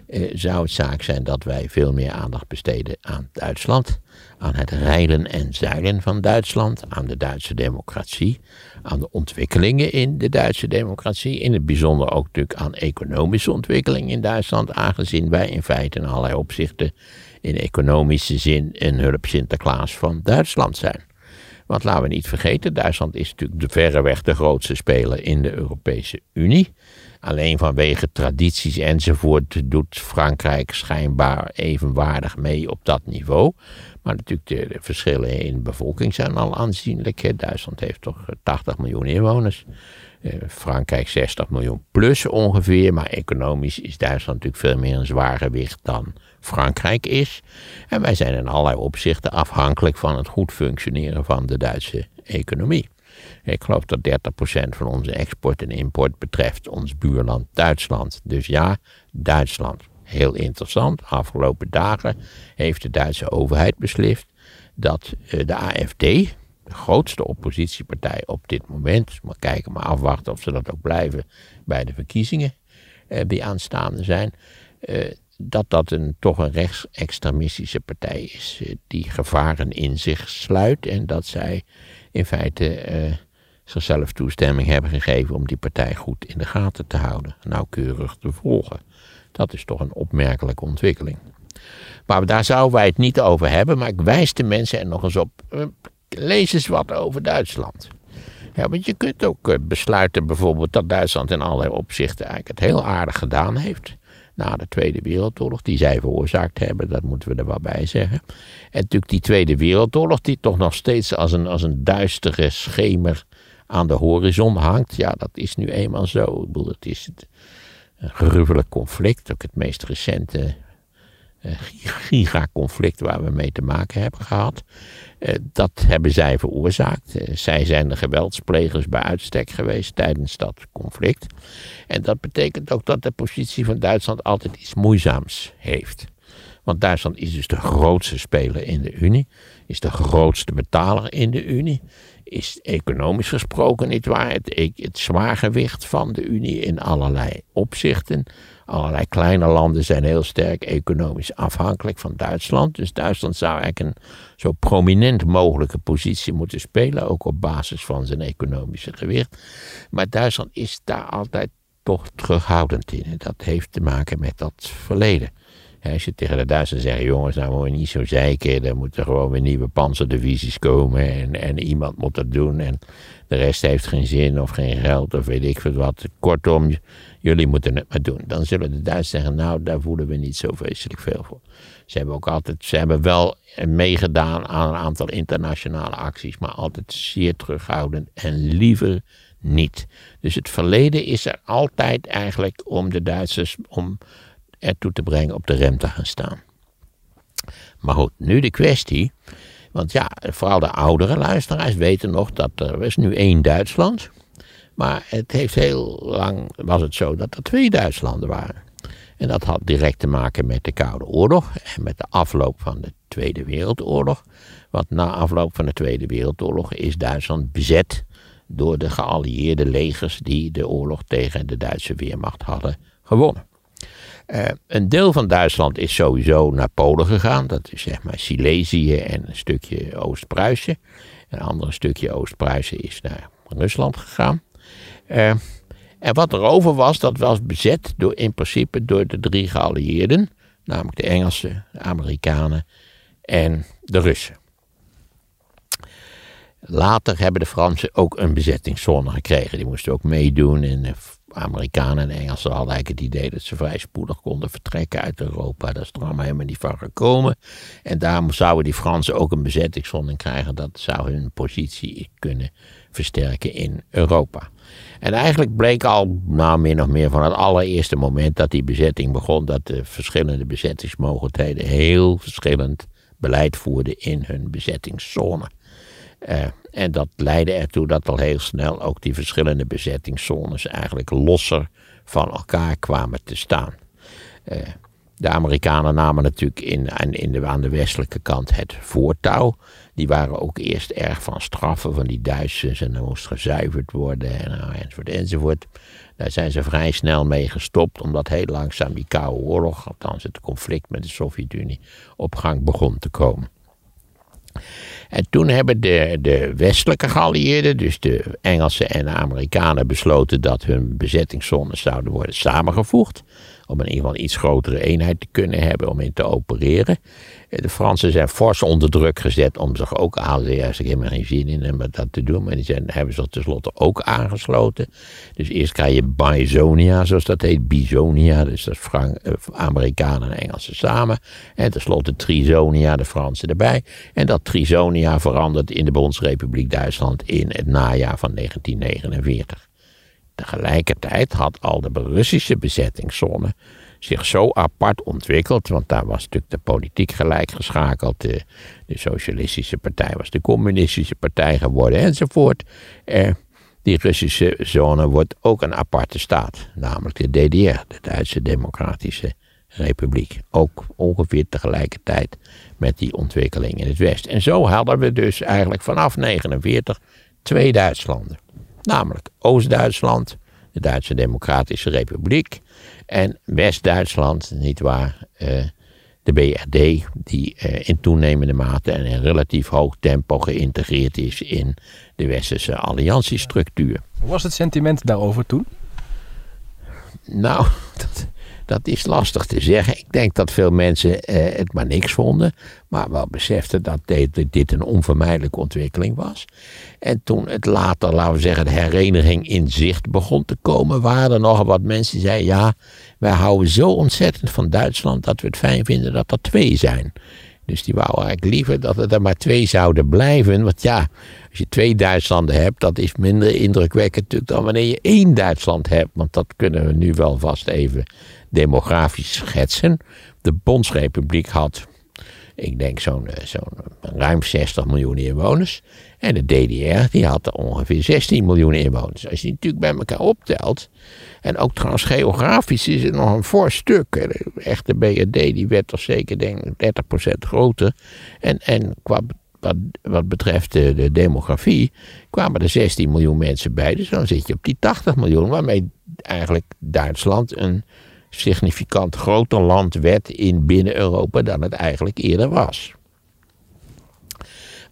[0.07, 3.99] eh, zou het zaak zijn dat wij veel meer aandacht besteden aan Duitsland,
[4.37, 8.39] aan het rijden en zeilen van Duitsland, aan de Duitse democratie,
[8.81, 14.11] aan de ontwikkelingen in de Duitse democratie, in het bijzonder ook natuurlijk aan economische ontwikkeling
[14.11, 16.93] in Duitsland, aangezien wij in feite in allerlei opzichten
[17.41, 21.01] in economische zin een hulp Sinterklaas van Duitsland zijn.
[21.65, 25.53] Want laten we niet vergeten, Duitsland is natuurlijk de verreweg de grootste speler in de
[25.53, 26.73] Europese Unie.
[27.19, 33.51] Alleen vanwege tradities enzovoort doet Frankrijk schijnbaar evenwaardig mee op dat niveau.
[34.01, 37.39] Maar natuurlijk de, verschillen in bevolking zijn al aanzienlijk.
[37.39, 39.65] Duitsland heeft toch 80 miljoen inwoners.
[40.21, 42.93] Eh, Frankrijk 60 miljoen plus ongeveer.
[42.93, 47.41] Maar economisch is Duitsland natuurlijk veel meer een zwaar gewicht dan Frankrijk is.
[47.87, 52.89] En wij zijn in allerlei opzichten afhankelijk van het goed functioneren van de Duitse economie.
[53.43, 58.19] Ik geloof dat 30% van onze export en import betreft ons buurland Duitsland.
[58.23, 58.77] Dus ja,
[59.11, 59.83] Duitsland.
[60.03, 61.01] Heel interessant.
[61.05, 62.17] Afgelopen dagen
[62.55, 64.25] heeft de Duitse overheid beslist
[64.75, 70.41] dat eh, de AFD, de grootste oppositiepartij op dit moment, maar kijken, maar afwachten of
[70.41, 71.23] ze dat ook blijven
[71.65, 72.53] bij de verkiezingen
[73.07, 74.33] eh, die aanstaande zijn,
[74.79, 75.11] eh,
[75.43, 81.25] dat dat een, toch een rechtsextremistische partij is, die gevaren in zich sluit en dat
[81.25, 81.63] zij
[82.11, 83.19] in feite
[83.63, 88.31] zichzelf toestemming hebben gegeven om die partij goed in de gaten te houden, nauwkeurig te
[88.31, 88.79] volgen.
[89.31, 91.17] Dat is toch een opmerkelijke ontwikkeling.
[92.05, 95.03] Maar daar zouden wij het niet over hebben, maar ik wijs de mensen er nog
[95.03, 95.29] eens op.
[95.49, 95.65] Eh,
[96.09, 97.87] lees eens wat over Duitsland.
[98.53, 102.69] Ja, want je kunt ook eh, besluiten bijvoorbeeld dat Duitsland in allerlei opzichten eigenlijk het
[102.69, 103.95] heel aardig gedaan heeft.
[104.33, 108.21] Na de Tweede Wereldoorlog, die zij veroorzaakt hebben, dat moeten we er wel bij zeggen.
[108.71, 113.25] En natuurlijk die Tweede Wereldoorlog, die toch nog steeds als een, als een duistere schemer
[113.65, 114.95] aan de horizon hangt.
[114.95, 116.41] Ja, dat is nu eenmaal zo.
[116.41, 117.09] Ik bedoel, het is
[117.97, 120.55] een gruwelijk conflict, ook het meest recente
[121.83, 124.63] gigaconflict waar we mee te maken hebben gehad.
[125.19, 127.21] Uh, dat hebben zij veroorzaakt.
[127.21, 131.25] Uh, zij zijn de geweldsplegers bij uitstek geweest tijdens dat conflict.
[131.87, 136.05] En dat betekent ook dat de positie van Duitsland altijd iets moeizaams heeft.
[136.63, 139.27] Want Duitsland is dus de grootste speler in de Unie,
[139.67, 141.81] is de grootste betaler in de Unie
[142.31, 148.23] is economisch gesproken niet waar het, het zwaargewicht van de Unie in allerlei opzichten.
[148.71, 152.75] Allerlei kleine landen zijn heel sterk economisch afhankelijk van Duitsland.
[152.75, 154.03] Dus Duitsland zou eigenlijk een
[154.35, 159.37] zo prominent mogelijke positie moeten spelen, ook op basis van zijn economische gewicht.
[159.89, 161.49] Maar Duitsland is daar altijd
[161.83, 163.03] toch terughoudend in.
[163.03, 165.29] En dat heeft te maken met dat verleden.
[165.83, 168.65] Als je tegen de Duitsers zegt, jongens, nou moet je niet zo zeiken.
[168.65, 171.11] Er moeten gewoon weer nieuwe panzerdivisies komen.
[171.11, 172.59] En, en iemand moet dat doen.
[172.59, 172.79] En
[173.27, 176.05] de rest heeft geen zin of geen geld of weet ik veel wat.
[176.19, 176.71] Kortom,
[177.21, 178.21] jullie moeten het maar doen.
[178.25, 181.39] Dan zullen de Duitsers zeggen, nou, daar voelen we niet zo vreselijk veel voor.
[181.85, 186.37] Ze hebben ook altijd, ze hebben wel meegedaan aan een aantal internationale acties.
[186.37, 189.01] Maar altijd zeer terughoudend en liever
[189.39, 189.87] niet.
[190.19, 193.97] Dus het verleden is er altijd eigenlijk om de Duitsers, om
[194.59, 196.41] ertoe te brengen op de rem te gaan staan.
[197.79, 199.11] Maar goed, nu de kwestie.
[199.71, 204.09] Want ja, vooral de oudere luisteraars weten nog dat er is nu één Duitsland.
[204.81, 208.63] Maar het heeft heel lang, was het zo dat er twee Duitslanden waren.
[209.17, 212.81] En dat had direct te maken met de Koude Oorlog en met de afloop van
[212.81, 214.23] de Tweede Wereldoorlog.
[214.69, 218.05] Want na afloop van de Tweede Wereldoorlog is Duitsland bezet
[218.47, 223.45] door de geallieerde legers die de oorlog tegen de Duitse Weermacht hadden gewonnen.
[224.27, 227.47] Uh, een deel van Duitsland is sowieso naar Polen gegaan.
[227.47, 230.77] Dat is zeg maar Silesië en een stukje Oost-Pruisen.
[231.29, 234.41] Een ander stukje Oost-Pruisen is naar Rusland gegaan.
[235.07, 235.33] Uh,
[235.99, 240.29] en wat er over was, dat was bezet door, in principe door de drie geallieerden.
[240.63, 242.65] Namelijk de Engelsen, de Amerikanen
[243.21, 244.39] en de Russen.
[246.59, 249.57] Later hebben de Fransen ook een bezettingszone gekregen.
[249.57, 250.95] Die moesten ook meedoen en
[251.27, 255.71] Amerikanen en Engelsen hadden eigenlijk het idee dat ze vrij spoedig konden vertrekken uit Europa.
[255.71, 257.35] Dat is er allemaal helemaal niet van gekomen.
[257.83, 260.55] En daarom zouden die Fransen ook een bezettingszone krijgen.
[260.55, 262.51] Dat zou hun positie kunnen
[262.91, 264.49] versterken in Europa.
[264.99, 269.11] En eigenlijk bleek al, nou min of meer van het allereerste moment dat die bezetting
[269.11, 275.49] begon, dat de verschillende bezettingsmogelijkheden heel verschillend beleid voerden in hun bezettingszone.
[276.29, 281.69] Uh, en dat leidde ertoe dat al heel snel ook die verschillende bezettingszones eigenlijk losser
[282.03, 283.73] van elkaar kwamen te staan.
[284.51, 284.57] Uh,
[285.21, 289.55] De Amerikanen namen natuurlijk in, in de, aan de westelijke kant het voortouw.
[289.93, 294.39] Die waren ook eerst erg van straffen van die Duitsers en er moest gezuiverd worden
[294.39, 295.67] en, nou, enzovoort enzovoort.
[296.15, 300.39] Daar zijn ze vrij snel mee gestopt, omdat heel langzaam die Koude Oorlog, althans het
[300.39, 301.79] conflict met de Sovjet-Unie,
[302.15, 303.49] op gang begon te komen.
[305.09, 310.63] En toen hebben de, de westelijke geallieerden, dus de Engelsen en de Amerikanen, besloten dat
[310.63, 313.23] hun bezettingszones zouden worden samengevoegd
[313.65, 316.97] om in ieder geval iets grotere eenheid te kunnen hebben om in te opereren.
[317.49, 321.25] De Fransen zijn fors onder druk gezet om zich ook aan te Ze hebben geen
[321.25, 324.87] zin in om dat te doen, maar die zijn, hebben zich tenslotte ook aangesloten.
[325.33, 330.31] Dus eerst krijg je Bisonia, zoals dat heet, Bisonia, dus dat is Frank, eh, Amerikanen
[330.31, 331.19] en Engelsen samen.
[331.55, 333.83] En tenslotte Trisonia, de Fransen erbij.
[334.13, 339.69] En dat Trisonia verandert in de Bondsrepubliek Duitsland in het najaar van 1949.
[340.41, 343.53] Tegelijkertijd had al de Russische bezettingszone
[343.99, 348.21] zich zo apart ontwikkeld, want daar was natuurlijk de politiek gelijk geschakeld.
[348.21, 348.41] De,
[348.87, 352.63] Socialistische Partij was de Communistische Partij geworden enzovoort.
[353.05, 353.31] Eh,
[353.81, 359.33] die Russische zone wordt ook een aparte staat, namelijk de DDR, de Duitse Democratische
[359.67, 360.39] Republiek.
[360.49, 362.37] Ook ongeveer tegelijkertijd
[362.77, 364.31] met die ontwikkeling in het Westen.
[364.31, 366.99] En zo hadden we dus eigenlijk vanaf 1949
[367.41, 368.37] twee Duitslanden.
[368.81, 370.37] Namelijk Oost-Duitsland,
[370.71, 372.61] de Duitse Democratische Republiek.
[373.05, 375.65] En West-Duitsland, nietwaar, uh, eh,
[376.23, 381.75] de BRD, die uh, in toenemende mate en in relatief hoog tempo geïntegreerd is in
[382.15, 384.01] de westerse alliantiestructuur.
[384.19, 385.65] Hoe was het sentiment daarover toen?
[387.25, 387.67] Nou,
[387.97, 388.27] dat,
[388.71, 389.97] dat is lastig te zeggen.
[389.97, 392.53] Ik denk dat veel mensen eh, het maar niks vonden.
[392.87, 393.99] Maar wel beseften dat
[394.49, 396.45] dit, een onvermijdelijke ontwikkeling was.
[396.99, 401.31] En toen het later, laten we zeggen, de hereniging in zicht begon te komen, waren
[401.31, 402.73] er nog wat mensen die zeiden: ja,
[403.19, 407.13] wij houden zo ontzettend van Duitsland dat we het fijn vinden dat er twee zijn.
[407.65, 410.63] Dus die wou eigenlijk liever dat het er maar twee zouden blijven.
[410.63, 410.97] Want ja,
[411.49, 415.89] als je twee Duitslanden hebt, dat is minder indrukwekkend natuurlijk dan wanneer je één Duitsland
[415.89, 416.09] hebt.
[416.13, 418.03] Want dat kunnen we nu wel vast even
[418.51, 419.97] demografisch schetsen.
[420.41, 421.87] De Bondsrepubliek had,
[422.55, 423.67] ik denk zo'n eh, zo'n
[424.01, 425.81] ruim 60 miljoen inwoners.
[426.19, 429.29] En de DDR die had ongeveer 16 miljoen inwoners.
[429.29, 430.89] Als je die natuurlijk bij elkaar optelt.
[431.41, 434.11] En ook trouwens geografisch is het nog een fors stuk.
[434.11, 436.93] De echte BRD die werd toch zeker denk ik
[437.27, 437.95] 30% groter.
[438.39, 439.19] En, en qua,
[439.59, 441.91] wat, wat betreft de, de demografie
[442.29, 443.95] kwamen er 16 miljoen mensen bij.
[443.95, 445.49] Dus dan zit je op die 80 miljoen.
[445.49, 447.83] Waarmee eigenlijk Duitsland een
[448.35, 452.93] significant groter land werd in binnen Europa dan het eigenlijk eerder was.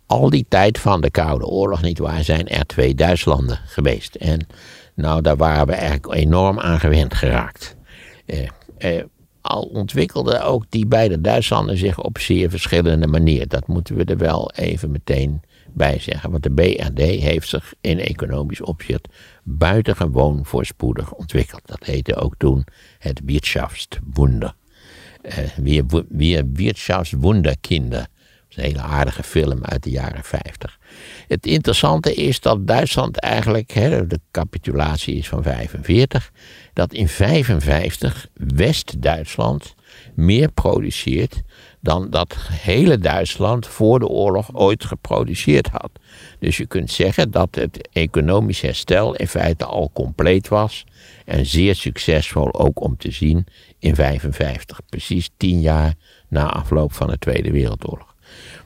[0.06, 4.16] Al die tijd van de Koude Oorlog, niet waar, zijn er twee Duitslanden geweest.
[4.16, 4.48] En
[4.94, 7.76] nou, daar waren we eigenlijk enorm aan gewend geraakt.
[8.26, 8.48] Eh,
[8.78, 9.04] eh,
[9.42, 13.50] al ontwikkelden ook die beide Duitslanden zich op zeer verschillende manieren.
[13.50, 15.42] Dat moeten we er wel even meteen
[15.74, 16.32] bij zeggen.
[16.32, 19.08] Want de BRD heeft zich in economisch opzicht
[19.44, 21.62] buitengewoon voorspoedig ontwikkeld.
[21.66, 22.66] Dat heette ook toen
[23.00, 24.54] het Wirtschaftswunder.
[25.58, 28.00] Uh, wir Wirtschaftswunderkinder.
[28.00, 30.80] Dat is een hele aardige film uit de jaren 50.
[31.28, 36.32] Het interessante is dat Duitsland eigenlijk, hè, de capitulatie is van 45,
[36.74, 39.76] dat in 55 West-Duitsland
[40.16, 41.42] meer produceert
[41.82, 45.90] dan dat hele Duitsland voor de oorlog ooit geproduceerd had.
[46.40, 50.86] Dus je kunt zeggen dat het economisch herstel in feite al compleet was
[51.26, 53.46] en zeer succesvol ook om te zien
[53.80, 55.94] in 55, precies tien jaar
[56.28, 58.16] na afloop van de Tweede Wereldoorlog.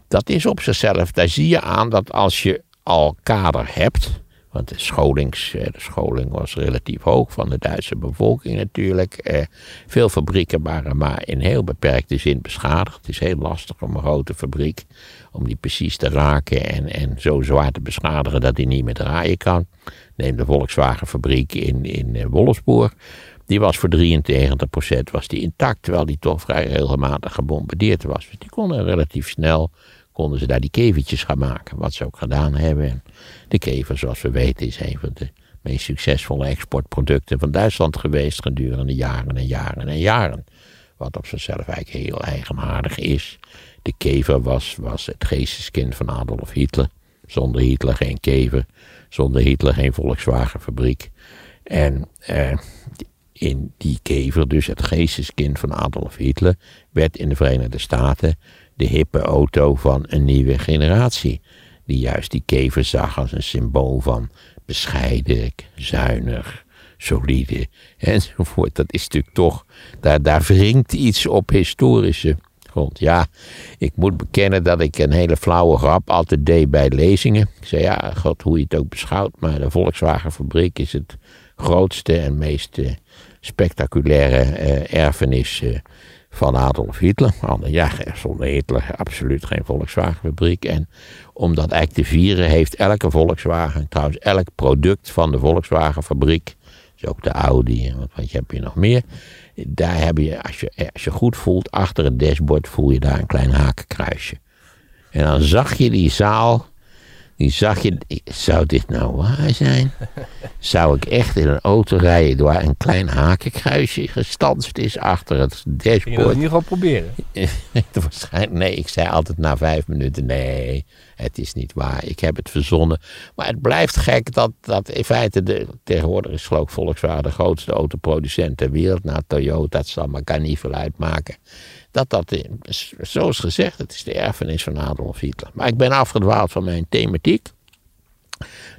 [0.08, 4.23] Dat is op zichzelf, daar zie je aan dat als je al kader hebt,
[4.54, 9.14] want de, scholings, de scholing was relatief hoog van de Duitse bevolking natuurlijk.
[9.14, 9.46] Eh,
[9.88, 12.98] veel fabrieken waren maar in heel beperkte zin beschadigd.
[12.98, 14.84] Het is heel lastig om een grote fabriek,
[15.32, 18.94] om die precies te raken en, en zo zwaar te beschadigen dat die niet meer
[18.94, 19.66] draaien kan.
[20.16, 22.94] Neem de Volkswagen fabriek in, in eh, Wolfsburg.
[23.46, 28.28] Die was voor 93% was die intact, terwijl die toch vrij regelmatig gebombardeerd was.
[28.30, 29.72] Dus die konden relatief snel
[30.14, 31.78] konden ze daar die kevertjes gaan maken.
[31.78, 33.04] Wat ze ook gedaan hebben.
[33.48, 35.30] de kever, zoals we weten, is een van de
[35.62, 40.46] meest succesvolle exportproducten van Duitsland geweest gedurende jaren en jaren en jaren.
[40.98, 43.40] Wat op zichzelf eigenlijk heel eigenaardig is.
[43.82, 46.90] De kever was, was het geesteskind van Adolf Hitler.
[47.26, 48.66] Zonder Hitler geen kever.
[49.10, 51.12] Zonder Hitler geen Volkswagenfabriek.
[51.64, 52.58] En eh,
[53.32, 56.56] in die kever, dus het geesteskind van Adolf Hitler,
[56.92, 58.38] werd in de Verenigde Staten
[58.76, 61.42] de hippe auto van een nieuwe generatie.
[61.86, 64.30] Die juist die kever zag als een symbool van
[64.66, 66.66] bescheiden, zuinig,
[66.98, 68.76] solide enzovoort.
[68.76, 69.66] Dat is natuurlijk toch,
[70.00, 72.38] daar, daar wringt iets op historische
[72.74, 73.00] grond.
[73.00, 73.26] Ja,
[73.78, 77.50] ik moet bekennen dat ik een hele flauwe grap altijd deed bij lezingen.
[77.60, 81.18] Ik zei, ja, god, hoe je het ook beschouwt, maar de Volkswagenfabriek is het
[81.56, 82.92] grootste en meest eh,
[83.40, 85.80] spectaculaire eh, erfenis eh,
[86.34, 87.34] van Adolf Hitler.
[87.66, 90.66] Ja, zonder Hitler absoluut geen Volkswagenfabriek.
[90.66, 90.90] En
[91.34, 96.56] om dat eigenlijk te vieren heeft elke Volkswagen, trouwens elk product van de Volkswagenfabriek,
[96.96, 99.02] dus ook de Audi wat, wat heb je nog meer,
[99.68, 103.20] daar heb je als, je, als je goed voelt, achter het dashboard voel je daar
[103.20, 104.36] een klein hakenkruisje.
[105.12, 106.66] En dan zag je die zaal
[107.38, 109.92] die zag je, zou dit nou waar zijn?
[110.60, 115.64] Zou ik echt in een auto rijden door een klein hakenkruisje gestanst is achter het
[115.68, 116.04] dashboard?
[116.04, 117.14] Je wil in ieder geval proberen.
[118.02, 122.06] Waarschijnlijk, nee, ik zei altijd na vijf minuten, nee, het is niet waar.
[122.06, 123.00] Ik heb het verzonnen.
[123.36, 127.72] Maar het blijft gek dat, dat in feite, de, tegenwoordig is geloof Volkswagen de grootste
[127.72, 129.04] autoproducent ter wereld.
[129.04, 131.36] Na Toyota, het zal maar kan niet veel uitmaken
[131.94, 132.38] dat dat,
[133.02, 135.52] zoals gezegd, het is de erfenis van Adolf Hitler.
[135.54, 137.50] Maar ik ben afgedwaald van mijn thematiek.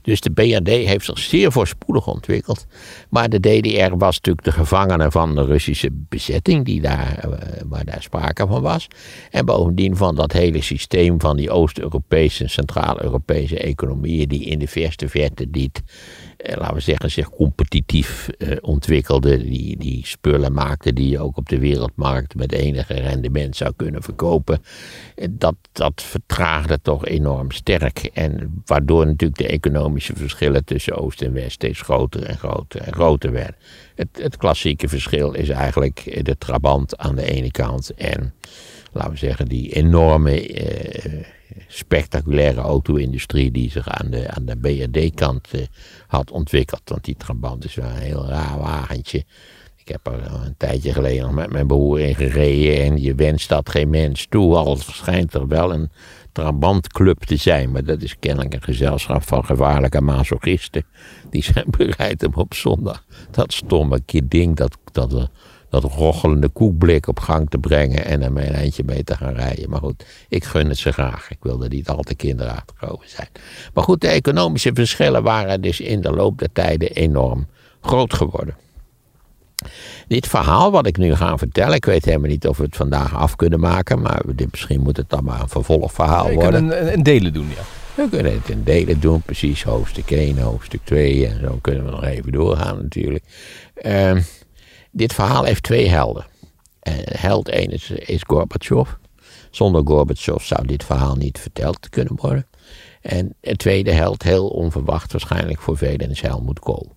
[0.03, 2.67] Dus de BRD heeft zich zeer voorspoedig ontwikkeld.
[3.09, 7.85] Maar de DDR was natuurlijk de gevangene van de Russische bezetting, die daar, eh, waar
[7.85, 8.89] daar sprake van was.
[9.31, 14.69] En bovendien van dat hele systeem van die Oost-Europese en Centraal-Europese economieën, die in de
[14.69, 15.83] verste verte niet
[16.45, 19.39] laten we zeggen, zich competitief eh, ontwikkelde.
[19.39, 24.03] Die, die spullen maakte die je ook op de wereldmarkt met enige rendement zou kunnen
[24.03, 24.63] verkopen.
[25.15, 28.11] Eh, dat, dat vertraagde toch enorm sterk.
[28.13, 32.93] En waardoor natuurlijk de economische verschillen tussen Oost en West steeds groter en groter en
[32.93, 33.57] groter werden.
[33.95, 38.35] Het, het klassieke verschil is eigenlijk de Trabant aan de ene kant en
[38.95, 41.25] laten we zeggen, die enorme eh,
[41.69, 45.61] spectaculaire auto-industrie die zich aan de, aan de BRD-kant eh,
[46.07, 46.83] had ontwikkeld.
[46.85, 49.25] Want die Trabant is wel een heel raar wagentje.
[49.77, 53.49] Ik heb er een tijdje geleden nog met mijn broer in gereden en je wenst
[53.49, 54.57] dat geen mens toe.
[54.57, 55.91] Al schijnt er wel een
[56.33, 60.85] Trabantclub te zijn, maar dat is kennelijk een gezelschap van gevaarlijke masochisten.
[61.31, 65.31] Die zijn bereid om op zondag dat stomme ding, dat, dat,
[65.81, 69.71] dat rochelende koekblik op gang te brengen en er mijn eindje mee te gaan rijden.
[69.71, 71.31] Maar goed, ik gun het ze graag.
[71.31, 73.29] Ik wilde niet al te kinderachtig over zijn.
[73.75, 77.47] Maar goed, de economische verschillen waren dus in de loop der tijden enorm
[77.81, 78.57] groot geworden.
[80.09, 83.15] Dit verhaal wat ik nu ga vertellen, ik weet helemaal niet of we het vandaag
[83.17, 86.53] af kunnen maken, maar dit, misschien moet het dan maar een vervolgverhaal worden.
[86.53, 87.63] We kunnen een, een delen doen, ja.
[87.95, 91.91] We kunnen het in delen doen, precies hoofdstuk 1, hoofdstuk 2 en zo kunnen we
[91.91, 93.25] nog even doorgaan natuurlijk.
[93.83, 94.17] Uh,
[94.95, 96.27] dit verhaal heeft twee helden.
[96.81, 98.91] En held 1 is, is Gorbachev.
[99.51, 102.47] Zonder Gorbachev zou dit verhaal niet verteld kunnen worden.
[103.01, 106.97] En de tweede held, heel onverwacht waarschijnlijk voor velen, is Helmut Kool.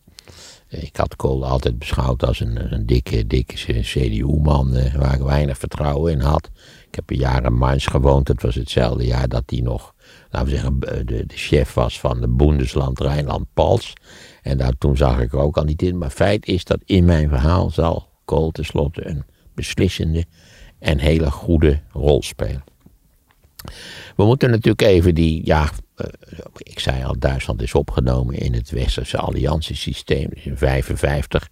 [0.69, 5.57] Ik had Kool altijd beschouwd als een, een dikke, dikke CDU-man eh, waar ik weinig
[5.57, 6.49] vertrouwen in had.
[6.87, 8.27] Ik heb een jaar in Mainz gewoond.
[8.27, 9.93] Het was hetzelfde jaar dat hij nog,
[10.29, 13.93] laten we zeggen, de, de chef was van de Bundesland Rijnland-Pals.
[14.47, 15.97] En daar, toen zag ik er ook al niet in.
[15.97, 19.23] Maar feit is dat in mijn verhaal zal Kool tenslotte een
[19.55, 20.25] beslissende
[20.79, 22.63] en hele goede rol spelen.
[24.15, 26.07] We moeten natuurlijk even die, ja, eh,
[26.57, 30.29] ik zei al, Duitsland is opgenomen in het Westerse alliantiesysteem.
[30.29, 31.49] Dus in 1955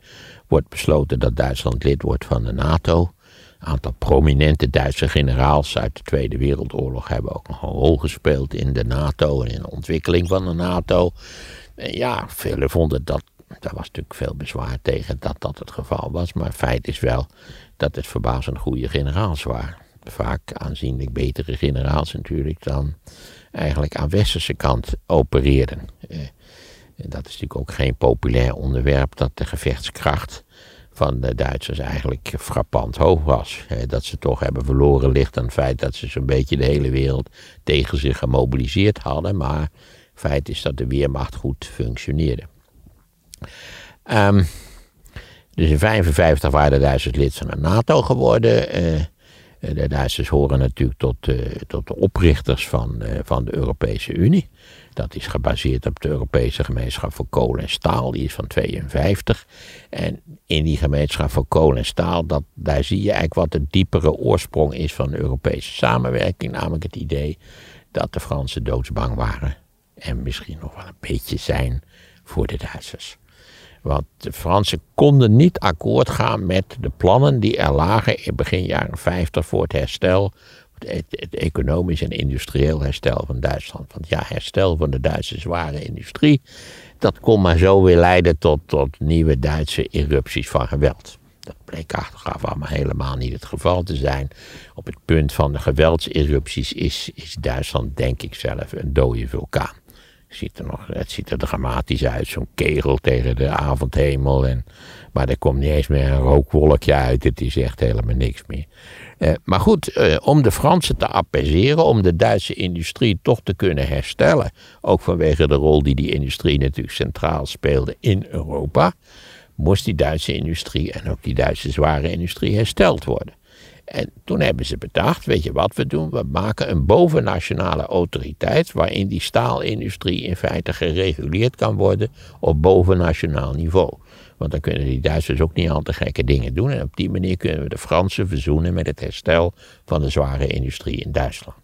[0.48, 3.12] wordt besloten dat Duitsland lid wordt van de NATO.
[3.60, 8.54] Een aantal prominente Duitse generaals uit de Tweede Wereldoorlog hebben ook nog een rol gespeeld
[8.54, 11.12] in de NATO en in de ontwikkeling van de NATO.
[11.76, 16.34] Ja, velen vonden dat, daar was natuurlijk veel bezwaar tegen dat dat het geval was.
[16.34, 17.28] Maar feit is wel
[17.78, 19.78] dat het verbazend goede generaals waren.
[20.04, 22.94] Vaak aanzienlijk betere generaals natuurlijk dan
[23.52, 25.80] eigenlijk aan westerse kant opereerden.
[26.10, 26.20] Eh,
[26.96, 30.44] dat is natuurlijk ook geen populair onderwerp dat de gevechtskracht
[30.92, 33.66] van de Duitsers eigenlijk frappant hoog was.
[33.88, 36.90] Dat ze toch hebben verloren ligt aan het feit dat ze zo'n beetje de hele
[36.90, 37.30] wereld
[37.64, 39.38] tegen zich gemobiliseerd hadden.
[39.38, 39.70] Maar
[40.16, 42.44] Feit is dat de Weermacht goed functioneerde.
[44.12, 44.46] Um,
[45.56, 48.84] dus in 1955 waren de Duitsers lid van de NATO geworden.
[48.84, 49.02] Uh,
[49.60, 54.50] de Duitsers horen natuurlijk tot, uh, tot de oprichters van, van de Europese Unie.
[54.94, 58.12] Dat is gebaseerd op de Europese gemeenschap voor kolen en staal.
[58.12, 59.48] Die is van 52.
[59.90, 63.66] En in die gemeenschap voor kolen en staal, dat, daar zie je eigenlijk wat de
[63.70, 66.52] diepere oorsprong is van de Europese samenwerking.
[66.52, 67.38] Namelijk het idee
[67.92, 69.65] dat de Fransen doodsbang waren
[69.96, 71.84] en misschien nog wel een beetje zijn
[72.24, 73.18] voor de Duitsers.
[73.82, 78.64] Want de Fransen konden niet akkoord gaan met de plannen die er lagen in begin
[78.64, 80.34] jaren 50 voor het herstel
[80.80, 83.94] Het, economisch en industrieel herstel van Duitsland.
[83.94, 86.42] Want ja, herstel van de Duitse zware industrie,
[87.00, 91.18] dat kon maar zo weer leiden tot, tot nieuwe Duitse erupties van geweld.
[91.40, 94.28] Dat bleek achteraf allemaal helemaal niet het geval te zijn.
[94.74, 99.74] Op het punt van de geweldserupties is, is Duitsland, denk ik zelf, een dode vulkaan.
[100.36, 104.48] Ziet er, nog, het ziet er dramatisch uit, zo'n kegel tegen de avondhemel.
[104.48, 104.66] En,
[105.14, 108.66] maar er komt niet eens meer een rookwolkje uit, het is echt helemaal niks meer.
[109.18, 113.56] Eh, maar goed, eh, om de Fransen te apaiseren, om de Duitse industrie toch te
[113.56, 118.94] kunnen herstellen, ook vanwege de rol die die industrie natuurlijk centraal speelde in Europa,
[119.56, 123.34] moest die Duitse industrie en ook die Duitse zware industrie hersteld worden.
[123.86, 126.10] En toen hebben ze bedacht, weet je wat we doen?
[126.10, 132.10] We maken een bovennationale autoriteit waarin die staalindustrie in feite gereguleerd kan worden
[132.40, 133.90] op bovennationaal niveau.
[134.38, 136.70] Want dan kunnen die Duitsers ook niet al te gekke dingen doen.
[136.70, 139.54] En op die manier kunnen we de Fransen verzoenen met het herstel
[139.86, 141.58] van de zware industrie in Duitsland.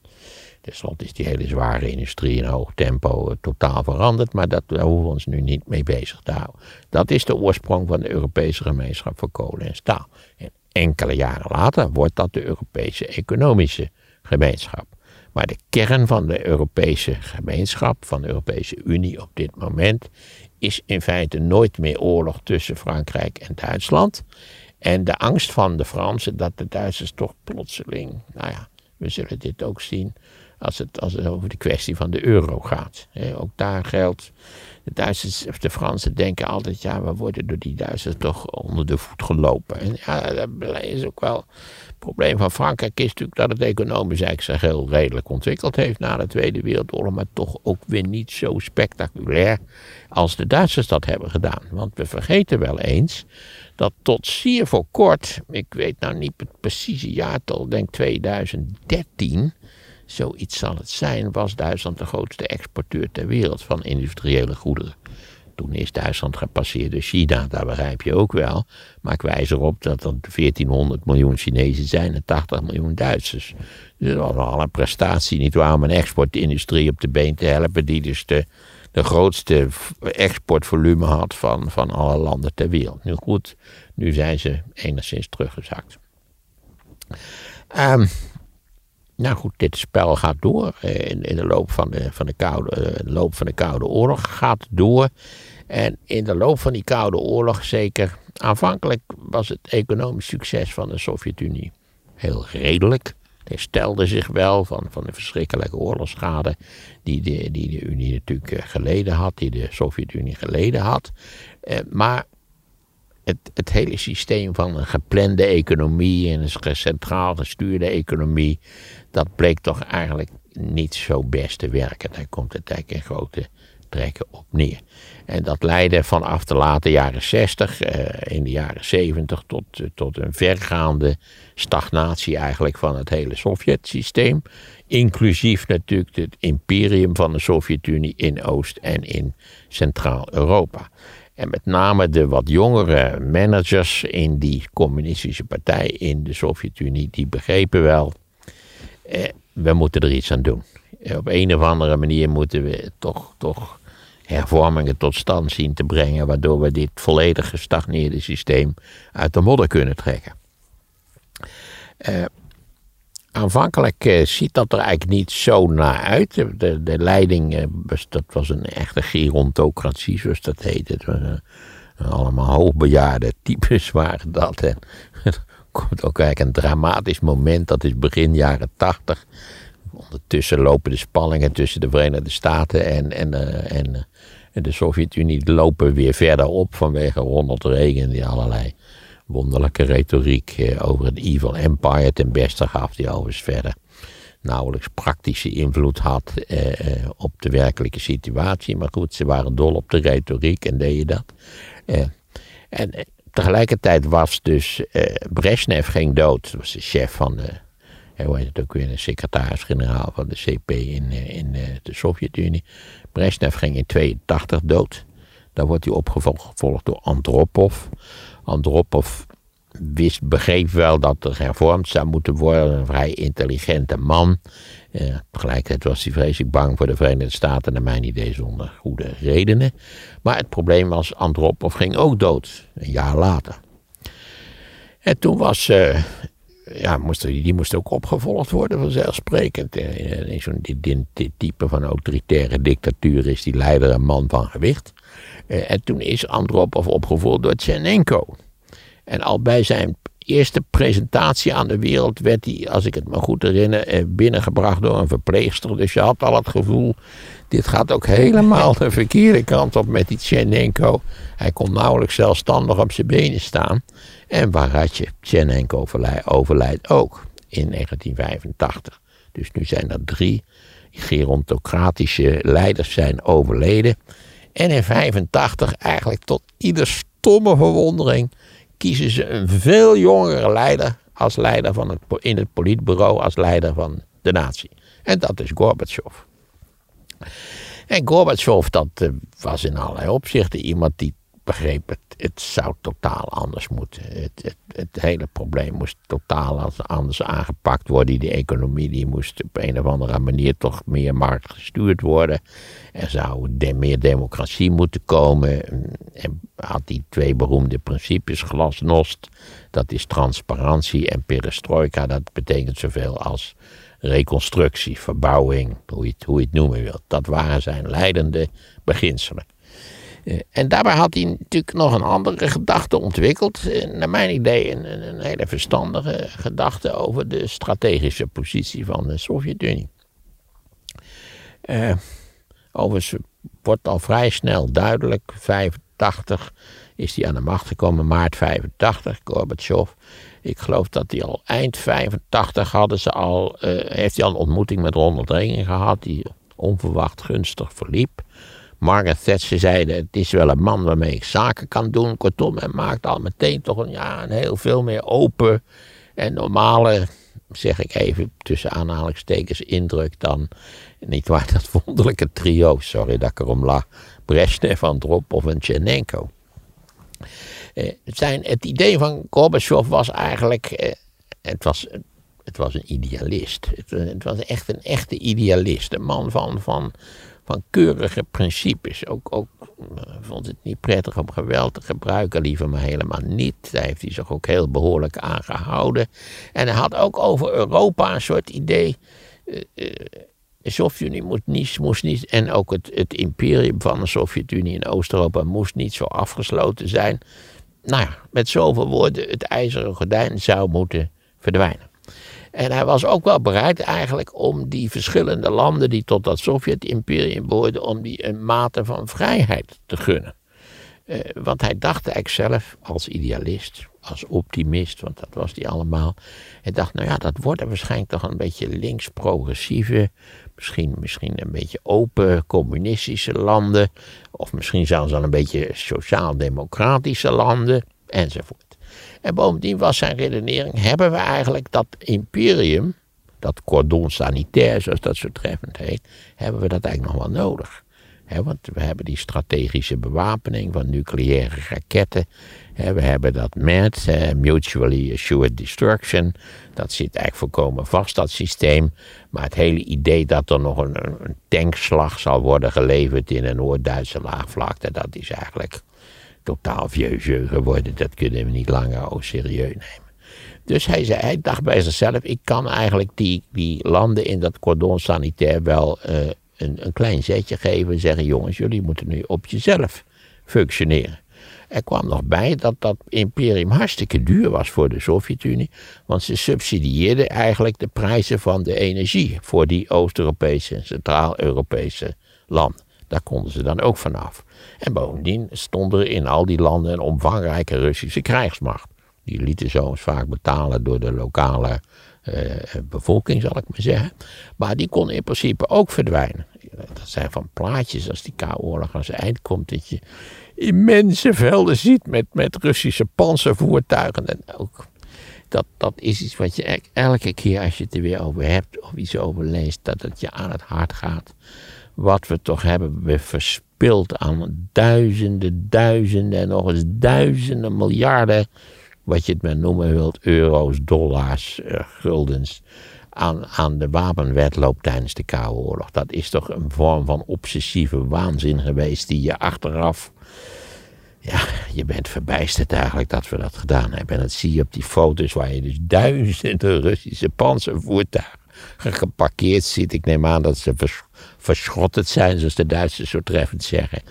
[0.61, 4.63] Ten slotte is die hele zware industrie in hoog tempo eh, totaal veranderd, maar dat,
[4.65, 6.55] daar hoeven we ons nu niet mee bezig te houden.
[6.89, 10.07] Dat is de oorsprong van de Europese gemeenschap voor kolen en staal.
[10.37, 13.89] En enkele jaren later wordt dat de Europese economische
[14.21, 14.85] gemeenschap.
[15.31, 20.09] Maar de kern van de Europese gemeenschap, van de Europese Unie op dit moment,
[20.59, 24.23] is in feite nooit meer oorlog tussen Frankrijk en Duitsland.
[24.79, 29.39] En de angst van de Fransen dat de Duitsers toch plotseling, nou ja, we zullen
[29.39, 30.13] dit ook zien,
[30.59, 33.07] als het, als het over de kwestie van de euro gaat.
[33.35, 34.31] ook daar geldt,
[34.83, 38.85] de Duitsers of de Fransen denken altijd, ja, we worden door die Duitsers toch onder
[38.85, 39.79] de voet gelopen.
[39.79, 41.45] En ja, dat is ook wel.
[41.85, 45.99] Het probleem van Frankrijk is natuurlijk dat het economisch eigenlijk zich heel redelijk ontwikkeld heeft
[45.99, 49.57] na de Tweede Wereldoorlog, maar toch ook weer niet zo spectaculair
[50.09, 51.63] als de Duitsers dat hebben gedaan.
[51.71, 53.25] Want we vergeten wel eens
[53.75, 59.53] dat tot zeer voor kort, ik weet nou niet het precieze jaartal, denk 2013
[60.15, 64.95] zoiets zal het zijn, was Duitsland de grootste exporteur ter wereld van industriële goederen.
[65.55, 68.65] Toen is Duitsland gepasseerd door China, dat begrijp je ook wel.
[69.01, 73.53] Maar ik wijs erop dat er 1400 miljoen Chinezen zijn en 80 miljoen Duitsers.
[73.97, 77.45] Dus dat was al een prestatie, niet waar, om een exportindustrie op de been te
[77.45, 78.45] helpen, die dus de,
[78.91, 79.67] de grootste
[79.99, 83.03] exportvolume had van, van alle landen ter wereld.
[83.03, 83.55] Nu goed,
[83.95, 85.97] nu zijn ze enigszins teruggezakt.
[87.77, 88.07] Um,
[89.21, 90.73] nou goed, dit spel gaat door.
[90.81, 93.53] Eh, in, in de, loop van de, van, de koude, eh, de loop van de
[93.53, 95.09] Koude Oorlog gaat door.
[95.67, 100.89] En in de loop van die Koude Oorlog, zeker aanvankelijk, was het economisch succes van
[100.89, 101.71] de Sovjet-Unie
[102.13, 103.07] heel redelijk.
[103.37, 106.55] Het herstelde zich wel van, van de verschrikkelijke oorlogsschade
[107.03, 111.11] die de, die de Unie natuurlijk eh, geleden had, die de Sovjet-Unie geleden had.
[111.89, 112.25] maar
[113.23, 118.59] het, het hele systeem van een geplande economie en een centraal gestuurde economie,
[119.11, 122.11] dat bleek toch eigenlijk niet zo best te werken.
[122.11, 123.47] Daar komt het eigenlijk in grote
[123.91, 124.79] trekken op neer.
[125.25, 129.85] En dat leidde vanaf de late jaren 60, eh, in de jaren 70, tot, eh,
[129.93, 131.17] tot een vergaande
[131.55, 134.41] stagnatie eigenlijk van het hele Sovjet-systeem.
[134.87, 139.33] Inclusief natuurlijk het imperium van de Sovjet-Unie in Oost- en in
[139.67, 140.89] Centraal-Europa.
[141.33, 147.27] En met name de wat jongere managers in die communistische partij in de Sovjet-Unie, die
[147.27, 148.13] begrepen wel,
[149.53, 150.63] we moeten er iets aan doen.
[151.03, 153.79] Eh, op een of andere manier moeten we toch, toch
[154.25, 158.73] hervormingen tot stand zien te brengen, waardoor we dit volledig gestagneerde systeem
[159.11, 160.33] uit de modder kunnen trekken.
[161.97, 162.25] Eh,
[163.31, 166.33] aanvankelijk ziet dat er eigenlijk niet zo naar uit.
[166.33, 167.67] De, de leiding,
[168.09, 170.61] dat was een echte gerontocratie, zoals dat
[171.05, 171.41] was,
[172.09, 174.61] allemaal hoogbejaarde types waren dat.
[174.61, 174.77] En
[175.71, 177.67] komt ook eigenlijk een dramatisch moment.
[177.67, 179.25] Dat is begin jaren tachtig.
[179.91, 183.33] Ondertussen lopen de spanningen tussen de Verenigde Staten en, en,
[183.69, 184.01] en, uh,
[184.51, 188.73] en de Sovjet-Unie lopen weer verder op vanwege Ronald Reagan die allerlei
[189.25, 193.73] wonderlijke retoriek uh, over het evil empire ten beste gaf, die overigens verder
[194.41, 196.33] nauwelijks praktische invloed had
[197.17, 198.77] op de werkelijke situatie.
[198.77, 201.23] Maar goed, ze waren dol op de retoriek en deden dat.
[202.69, 206.53] en tegelijkertijd was dus uh, Brezhnev ging dood.
[206.57, 207.49] Was de chef van de,
[208.15, 212.63] heet het ook weer, de secretaris-generaal van de CP in, uh, in uh, de Sovjet-Unie.
[213.11, 215.05] Brezhnev ging in 82 dood.
[215.53, 217.85] Dan wordt hij opgevolgd door Andropov.
[218.43, 219.23] Andropov
[219.71, 222.79] wist, begreep wel dat er hervormd zou moeten worden.
[222.79, 224.37] Een vrij intelligente man.
[224.91, 229.11] Uh, tegelijkertijd was hij vreselijk bang voor de Verenigde Staten, naar mijn idee zonder goede
[229.19, 229.71] redenen.
[230.21, 233.59] Maar het probleem was, Andropov ging ook dood, een jaar later.
[234.99, 236.03] En toen was uh,
[236.73, 239.75] ja, moest, die moest ook opgevolgd worden, vanzelfsprekend.
[239.75, 240.59] In, in zo'n
[241.13, 244.93] dit, type van autoritaire dictatuur is die leider een man van gewicht.
[245.47, 248.25] Eh, en toen is Andropov opgevolgd door Tchernenko.
[249.03, 253.15] En al bij zijn eerste presentatie aan de wereld werd hij, als ik het me
[253.15, 255.77] goed herinner, eh, binnengebracht door een verpleegster.
[255.77, 256.95] Dus je had al het gevoel,
[257.47, 261.01] dit gaat ook helemaal de verkeerde kant op met die Tchernenko.
[261.35, 263.81] Hij kon nauwelijks zelfstandig op zijn benen staan.
[264.27, 265.85] En waaruit je Tchernenko
[266.25, 269.01] overlijdt ook in 1985.
[269.31, 270.43] Dus nu zijn er drie
[270.91, 273.95] gerontocratische leiders zijn overleden.
[274.53, 278.31] En in 85 eigenlijk tot ieder stomme verwondering
[278.81, 283.73] kiezen ze een veel jongere leider als leider van het, in het politbureau, als leider
[283.73, 284.69] van de natie.
[285.03, 286.15] En dat is Gorbachev.
[287.87, 289.09] En Gorbachev, dat uh,
[289.39, 291.13] was in allerlei opzichten iemand die
[291.51, 294.03] begreep, het, het zou totaal anders moeten.
[294.03, 298.19] Het, het, hele probleem moest totaal anders aangepakt worden.
[298.19, 302.41] Die economie die moest op een of andere manier toch meer marktgestuurd worden.
[302.91, 305.63] Er zou meer democratie moeten komen.
[306.13, 309.27] En had die twee beroemde principes, glasnost,
[309.69, 313.55] dat is transparantie, en perestroika, dat betekent zoveel als
[313.99, 317.01] reconstructie, verbouwing, hoe het, hoe je het noemen wilt.
[317.07, 318.47] Dat waren zijn leidende
[318.83, 319.50] beginselen.
[320.23, 323.67] Eh, en daarbij had hij natuurlijk nog een andere gedachte ontwikkeld.
[323.67, 329.17] Eh, naar mijn idee een, een hele verstandige gedachte over de strategische positie van de
[329.17, 329.89] Sovjet-Unie.
[331.65, 331.95] Uh,
[332.71, 333.21] overigens
[333.61, 336.53] wordt al vrij snel duidelijk, 85
[336.95, 339.91] is hij aan de macht gekomen, maart 85, Gorbachev.
[340.41, 344.81] Ik geloof dat hij al eind 85 hadden ze al, heeft hij al een ontmoeting
[344.81, 348.21] met Ronald Reagan gehad, die onverwacht gunstig verliep.
[348.81, 352.17] Margaret Thatcher zeiden, het is wel een man waarmee ik zaken kan doen.
[352.17, 355.63] Kortom, hij maakt al meteen toch een, ja, een heel veel meer open
[356.15, 357.07] en normale,
[357.51, 360.47] zeg ik even tussen aanhalingstekens, indruk dan,
[360.99, 363.87] niet waar, dat wonderlijke trio, sorry dat ik erom lach,
[364.25, 366.29] Brezhnev, Andropov en Tchernenko.
[367.73, 370.91] Eh, zijn, het idee van Gorbachev was eigenlijk, eh,
[371.41, 371.87] het, was,
[372.43, 373.67] het was een idealist.
[373.75, 375.93] Het, het, was echt een echte idealist.
[375.93, 376.93] Een man van, van
[377.45, 379.07] van keurige principes.
[379.07, 379.47] Ook, ook
[379.79, 383.71] uh, vond het niet prettig om geweld te gebruiken, liever maar helemaal niet.
[383.71, 386.07] Daar heeft hij zich ook heel behoorlijk aan gehouden.
[386.53, 388.95] En hij had ook over Europa een soort idee.
[389.45, 389.91] Uh, uh,
[390.57, 395.43] de Sovjet-Unie moest niet, moest en ook het, het imperium van de Sovjet-Unie in Oost-Europa
[395.43, 397.17] moest niet zo afgesloten zijn.
[397.83, 401.90] Nou ja, met zoveel woorden, het ijzeren gordijn zou moeten verdwijnen.
[402.51, 407.47] En hij was ook wel bereid eigenlijk om die verschillende landen die tot dat Sovjet-imperium
[407.47, 410.35] behoorden, om die een mate van vrijheid te gunnen.
[411.05, 416.15] Uh, want hij dacht eigenlijk zelf als idealist, als optimist, want dat was hij allemaal.
[416.61, 420.09] Hij dacht, nou ja, dat worden waarschijnlijk toch een beetje links-progressieve,
[420.55, 423.89] misschien, misschien een beetje open communistische landen,
[424.31, 428.70] of misschien zelfs al een beetje sociaal-democratische landen, enzovoort.
[429.21, 432.93] En bovendien was zijn redenering: hebben we eigenlijk dat imperium,
[433.39, 437.83] dat cordon sanitair, zoals dat zo treffend heet, hebben we dat eigenlijk nog wel nodig?
[438.39, 442.25] want we hebben die strategische bewapening van nucleaire raketten.
[442.75, 446.33] we hebben dat MAD, Mutually Assured Destruction.
[446.73, 448.93] Dat zit eigenlijk volkomen vast, dat systeem.
[449.29, 453.55] Maar het hele idee dat er nog een, een tankslag zal worden geleverd in een
[453.55, 455.81] Noord-Duitse laagvlakte, dat is eigenlijk
[456.43, 457.95] totaal vieux geworden.
[457.95, 460.11] Dat kunnen we niet langer ook serieus nemen.
[460.65, 464.59] Dus hij, zei, hij dacht bij zichzelf: ik kan eigenlijk die, die landen in dat
[464.59, 466.19] cordon sanitair wel uh,
[466.57, 467.93] een, een klein zetje geven.
[467.93, 470.03] En zeggen: jongens, jullie moeten nu op jezelf
[470.45, 471.19] functioneren.
[471.67, 475.69] Er kwam nog bij dat dat imperium hartstikke duur was voor de Sovjet-Unie.
[476.05, 482.15] Want ze subsidieerden eigenlijk de prijzen van de energie voor die Oost-Europese en Centraal-Europese
[482.47, 482.81] landen.
[483.11, 484.43] Daar konden ze dan ook vanaf.
[484.79, 488.89] En bovendien stond er in al die landen een omvangrijke Russische krijgsmacht.
[489.23, 491.81] Die lieten ze ons vaak betalen door de lokale
[492.23, 492.35] uh,
[492.83, 494.11] bevolking, zal ik maar zeggen.
[494.55, 496.47] Maar die kon in principe ook verdwijnen.
[496.93, 499.69] Dat zijn van plaatjes als die Koude Oorlog aan zijn eind komt.
[499.69, 499.99] Dat je
[500.55, 504.25] immense velden ziet met, met Russische panzervoertuigen.
[504.25, 504.85] En ook,
[505.47, 508.81] dat, dat is iets wat je elke keer als je het er weer over hebt
[508.81, 511.33] of iets over leest, dat het je aan het hart gaat.
[511.93, 518.47] Wat we toch hebben verspild aan duizenden, duizenden en nog eens duizenden miljarden,
[519.03, 522.63] wat je het maar noemen wilt, euro's, dollars, uh, guldens,
[523.09, 525.91] aan, aan de wapenwetloop tijdens de Koude Oorlog.
[525.91, 530.11] Dat is toch een vorm van obsessieve waanzin geweest die je achteraf
[531.19, 531.41] Ja,
[531.73, 534.15] je bent verbijsterd eigenlijk dat we dat gedaan hebben.
[534.15, 538.39] En dat zie je op die foto's waar je dus duizenden Russische panzervoertuigen
[538.77, 539.93] geparkeerd ziet.
[539.93, 540.73] Ik neem aan dat ze
[541.41, 544.01] verschrotterd zijn, zoals de Duitsers zo treffend zeggen.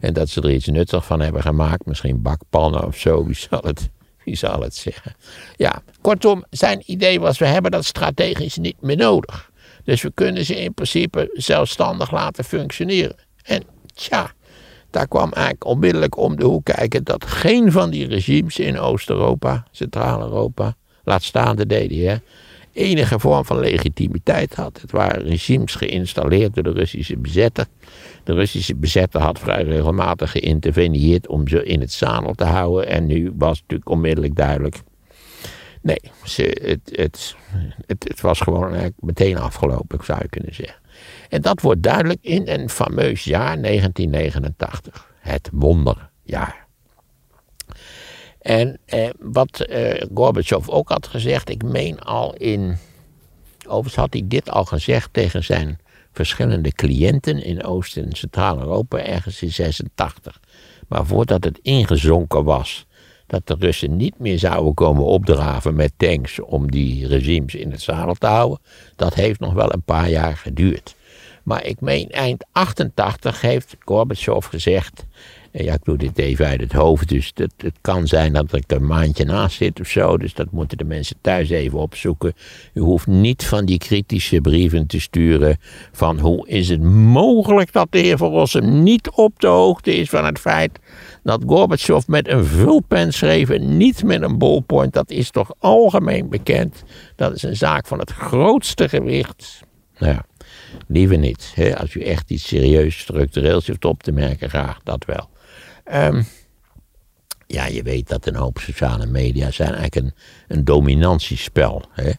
[0.00, 1.86] En dat ze er iets nuttigs van hebben gemaakt.
[1.86, 3.90] Misschien bakpannen of zo, wie zal het,
[4.24, 5.14] wie zal het zeggen.
[5.56, 9.50] Ja, kortom, zijn idee was, we hebben dat strategisch niet meer nodig.
[9.84, 13.16] Dus we kunnen ze in principe zelfstandig laten functioneren.
[13.42, 13.62] En
[13.94, 14.32] tja,
[14.90, 19.66] daar kwam eigenlijk onmiddellijk om de hoek kijken dat geen van die regimes in Oost-Europa,
[19.70, 20.74] Centraal-Europa,
[21.04, 22.22] laat staan de DDR,
[22.72, 24.80] enige vorm van legitimiteit had.
[24.80, 27.66] Het waren regimes geïnstalleerd door de Russische bezetter.
[28.24, 32.86] De Russische bezetter had vrij regelmatig geïnterveneerd om ze in het zadel te houden.
[32.88, 34.76] En nu was natuurlijk onmiddellijk duidelijk.
[35.82, 37.36] Nee, ze, het, het,
[37.86, 40.80] het, het was gewoon eigenlijk meteen afgelopen, zou je kunnen zeggen.
[41.28, 45.14] En dat wordt duidelijk in een fameus jaar 1989.
[45.18, 46.68] Het wonderjaar.
[48.40, 52.76] En eh, wat eh, Gorbachev ook had gezegd, ik meen al in.
[53.66, 55.78] Overigens had hij dit al gezegd tegen zijn
[56.12, 60.40] verschillende cliënten in Oost- en Centraal-Europa ergens in 86.
[60.88, 62.86] Maar voordat het ingezonken was
[63.26, 67.80] dat de Russen niet meer zouden komen opdraven met tanks om die regimes in het
[67.80, 68.58] zadel te houden,
[68.96, 70.94] dat heeft nog wel een paar jaar geduurd.
[71.42, 75.04] Maar ik meen eind 88 heeft Gorbachev gezegd.
[75.52, 78.64] Ja, ik doe dit even uit het hoofd, dus het, het kan zijn dat ik
[78.66, 80.18] een maandje naast zit of zo.
[80.18, 82.32] Dus dat moeten de mensen thuis even opzoeken.
[82.74, 85.56] U hoeft niet van die kritische brieven te sturen
[85.92, 90.08] van hoe is het mogelijk dat de heer Van Rossum niet op de hoogte is
[90.08, 90.78] van het feit
[91.22, 94.92] dat Gorbachev met een vulpen schreef niet met een ballpoint.
[94.92, 96.82] Dat is toch algemeen bekend.
[97.16, 99.60] Dat is een zaak van het grootste gewicht.
[99.98, 100.24] Nou ja.
[100.86, 101.54] Liever niet.
[101.76, 105.28] Als u echt iets serieus structureels heeft op te merken, graag dat wel.
[105.94, 106.26] Um,
[107.46, 110.14] ja, je weet dat een hoop sociale media zijn eigenlijk een,
[110.56, 111.84] een dominantiespel.
[111.92, 112.10] Hè?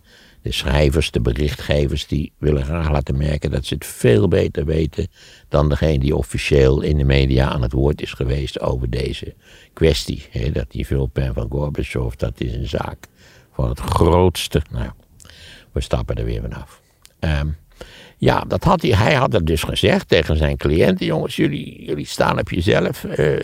[0.41, 5.07] De schrijvers, de berichtgevers, die willen graag laten merken dat ze het veel beter weten
[5.49, 9.35] dan degene die officieel in de media aan het woord is geweest over deze
[9.73, 10.25] kwestie.
[10.29, 10.51] Hè?
[10.51, 13.07] Dat die vulpen van Gorbachev, dat is een zaak
[13.53, 14.61] van het grootste.
[14.71, 14.89] Nou,
[15.71, 16.81] we stappen er weer vanaf.
[17.19, 17.57] Um,
[18.17, 21.05] ja, dat had hij, hij had het dus gezegd tegen zijn cliënten.
[21.05, 23.03] Jongens, jullie, jullie staan op jezelf.
[23.03, 23.39] Uh,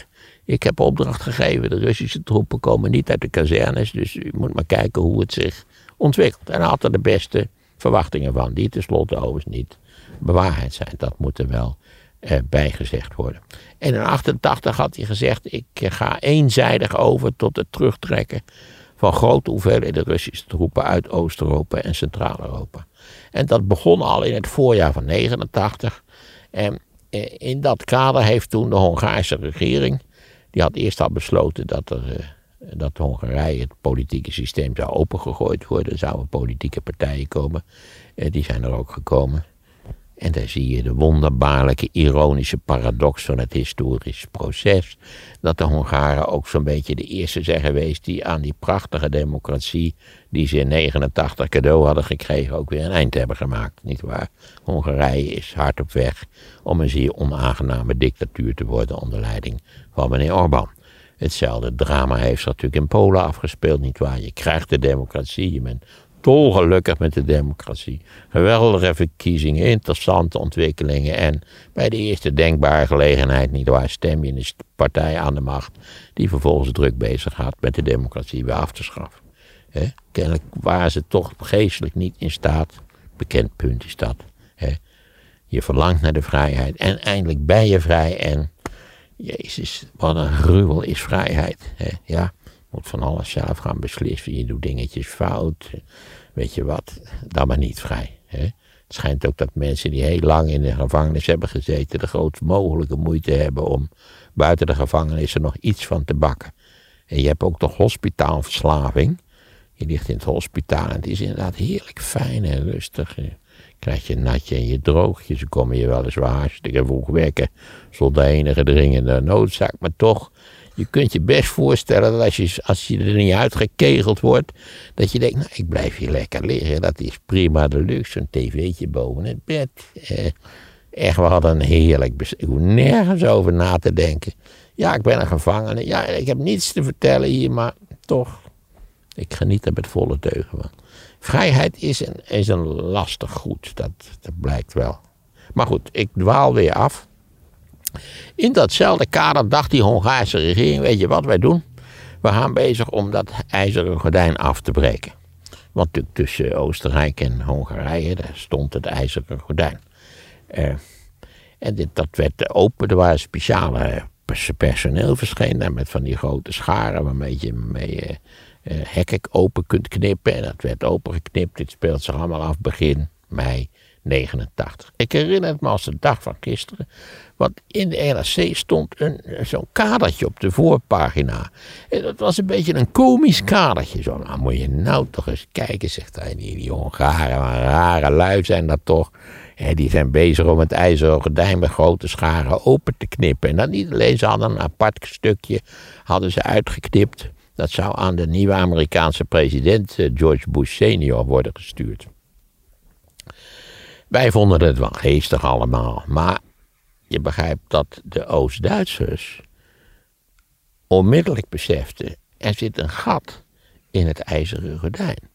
[0.48, 1.70] ik heb opdracht gegeven.
[1.70, 3.91] De Russische troepen komen niet uit de kazernes.
[3.91, 5.66] Dus u moet maar kijken hoe het zich
[5.98, 6.50] ontwikkelt.
[6.50, 8.54] En hij had er de beste verwachtingen van.
[8.54, 9.78] Die tenslotte overigens niet
[10.20, 10.93] bewaarheid zijn.
[10.98, 11.78] Dat moet er wel
[12.20, 13.41] uh, bijgezegd worden.
[13.78, 15.54] En in 88 had hij gezegd.
[15.54, 18.41] Ik ga eenzijdig over tot het terugtrekken
[18.95, 22.86] van grote hoeveelheden Russische troepen uit Oost-Europa en Centraal-Europa.
[23.32, 26.04] En dat begon al in het voorjaar van 89.
[26.52, 26.80] En
[27.10, 30.02] eh, in dat kader heeft toen de Hongaarse regering,
[30.58, 32.26] die had eerst al besloten dat, er, eh,
[32.78, 35.91] dat Hongarije het politieke systeem zou opengegooid worden.
[35.91, 37.64] Er zouden politieke partijen komen.
[38.16, 39.45] Eh, die zijn er ook gekomen.
[40.18, 44.97] En daar zie je de wonderbaarlijke ironische paradox van het historisch proces.
[45.41, 49.95] Dat de Hongaren ook zo'n beetje de eerste zijn geweest die aan die prachtige democratie
[50.30, 53.84] die ze in 89 cadeau hadden gekregen ook weer een eind hebben gemaakt.
[53.84, 54.28] Niet waar?
[54.63, 56.26] Hongarije is hard op weg
[56.63, 59.61] om een zeer onaangename dictatuur te worden onder leiding
[59.93, 60.70] van meneer Orbán.
[61.18, 64.20] Hetzelfde drama heeft zich natuurlijk in Polen afgespeeld, niet waar?
[64.20, 65.86] Je krijgt de democratie, je bent
[66.28, 68.02] dolgelukkig met de democratie.
[68.30, 71.16] Geweldige verkiezingen, interessante ontwikkelingen.
[71.16, 71.42] En
[71.74, 75.72] bij de eerste denkbare gelegenheid, niet waar, stem je een partij aan de macht.
[76.14, 79.22] die vervolgens druk bezig gaat met de democratie weer af te schaffen.
[79.70, 79.88] He?
[80.12, 82.74] Kennelijk waren ze toch geestelijk niet in staat.
[83.18, 84.16] Bekend punt is dat.
[85.50, 88.18] Je verlangt naar de vrijheid en eindelijk ben je vrij.
[88.18, 88.52] En
[89.16, 91.74] Jezus, wat een gruwel is vrijheid.
[91.76, 91.92] He?
[92.04, 92.34] Ja,
[92.70, 94.36] moet van alles zelf gaan beslissen.
[94.36, 95.70] Je doet dingetjes fout.
[96.38, 98.20] Weet je wat, dan maar niet vrij.
[98.26, 98.42] Hè?
[98.42, 102.42] Het schijnt ook dat mensen die heel lang in de gevangenis hebben gezeten, de grootst
[102.42, 103.90] mogelijke moeite hebben om
[104.34, 106.54] buiten de gevangenis er nog iets van te bakken.
[107.06, 109.22] En je hebt ook toch hospitaalverslaving.
[109.74, 113.16] Je ligt in het hospitaal en het is inderdaad heerlijk fijn en rustig.
[113.16, 113.32] Je
[113.80, 115.38] krijgt je natje en je droogje.
[115.38, 117.50] Ze komen je weliswaar hartstikke vroeg wekken.
[117.90, 119.74] Zonder enige dringende noodzaak.
[119.80, 120.32] Maar toch,
[120.78, 124.52] je kunt je best voorstellen dat als je, als je er niet uitgekegeld wordt,
[124.94, 126.82] dat je denkt, nou, ik blijf hier lekker liggen.
[126.82, 129.70] Dat is prima de luxe, een tv'tje boven het bed.
[129.94, 130.26] Eh,
[130.90, 134.34] echt, wat een heerlijk Ik hoef nergens over na te denken.
[134.76, 135.86] Ja, ik ben een gevangene.
[135.86, 138.42] Ja, ik heb niets te vertellen hier, maar toch,
[139.16, 140.72] ik geniet er met volle teugen van.
[141.20, 145.00] Vrijheid is een, is een lastig goed, dat, dat blijkt wel.
[145.54, 147.08] Maar goed, ik dwaal weer af.
[148.36, 151.64] In datzelfde kader dacht die Hongaarse regering, weet je wat wij doen?
[152.22, 155.12] We gaan bezig om dat ijzeren gordijn af te breken.
[155.72, 159.80] Want natuurlijk tussen Oostenrijk en Hongarije, daar stond het ijzeren gordijn.
[160.48, 160.74] Eh,
[161.60, 164.08] en dit, dat werd open, er waren speciale
[164.58, 168.16] personeel verschenen met van die grote scharen waarmee je mee eh,
[168.62, 170.36] eh, hekken open kunt knippen.
[170.36, 171.58] En dat werd opengeknipt.
[171.58, 173.70] Dit speelt zich allemaal af begin mei
[174.02, 174.91] 89.
[174.95, 176.88] Ik herinner het me als de dag van gisteren.
[177.38, 181.50] Want in de NRC stond een, zo'n kadertje op de voorpagina.
[181.90, 184.02] En dat was een beetje een komisch kadertje.
[184.02, 186.36] Zo, nou moet je nou toch eens kijken, zegt hij.
[186.36, 189.12] Die, die Hongaren, maar rare lui zijn dat toch.
[189.74, 193.50] die zijn bezig om het ijzeren gordijn met grote scharen open te knippen.
[193.50, 195.62] En dan niet alleen, ze hadden een apart stukje
[196.04, 197.30] hadden ze uitgeknipt.
[197.56, 202.08] Dat zou aan de nieuwe Amerikaanse president eh, George Bush senior worden gestuurd.
[204.08, 206.40] Wij vonden het wel geestig allemaal, maar
[207.08, 209.41] je begrijpt dat de Oost-Duitsers
[210.88, 213.43] onmiddellijk beseften, er zit een gat
[213.91, 215.30] in het ijzeren gordijn.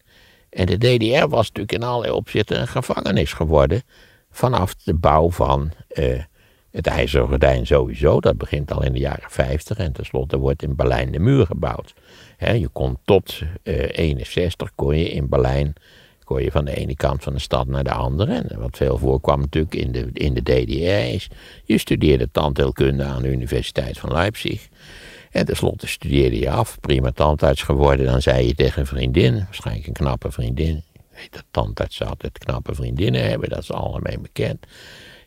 [0.50, 3.82] En de DDR was natuurlijk in allerlei opzichten een gevangenis geworden
[4.30, 6.22] vanaf de bouw van eh,
[6.70, 8.20] het ijzeren gordijn sowieso.
[8.20, 11.94] Dat begint al in de jaren 50 en tenslotte wordt in Berlijn de muur gebouwd.
[12.38, 15.74] je kon tot uh, 61 kon je in Berlijn
[16.24, 18.34] kon je van de ene kant van de stad naar de andere.
[18.34, 21.26] En wat veel voorkwam natuurlijk in de, in de DDR
[21.64, 24.68] je studeerde tandheelkunde aan de Universiteit van Leipzig.
[25.30, 28.06] En tenslotte studeerde je af, prima tandarts geworden.
[28.06, 30.82] Dan zei je tegen een vriendin, waarschijnlijk een knappe vriendin.
[31.14, 34.66] Weet dat tandartsen altijd knappe vriendinnen hebben, dat is algemeen bekend.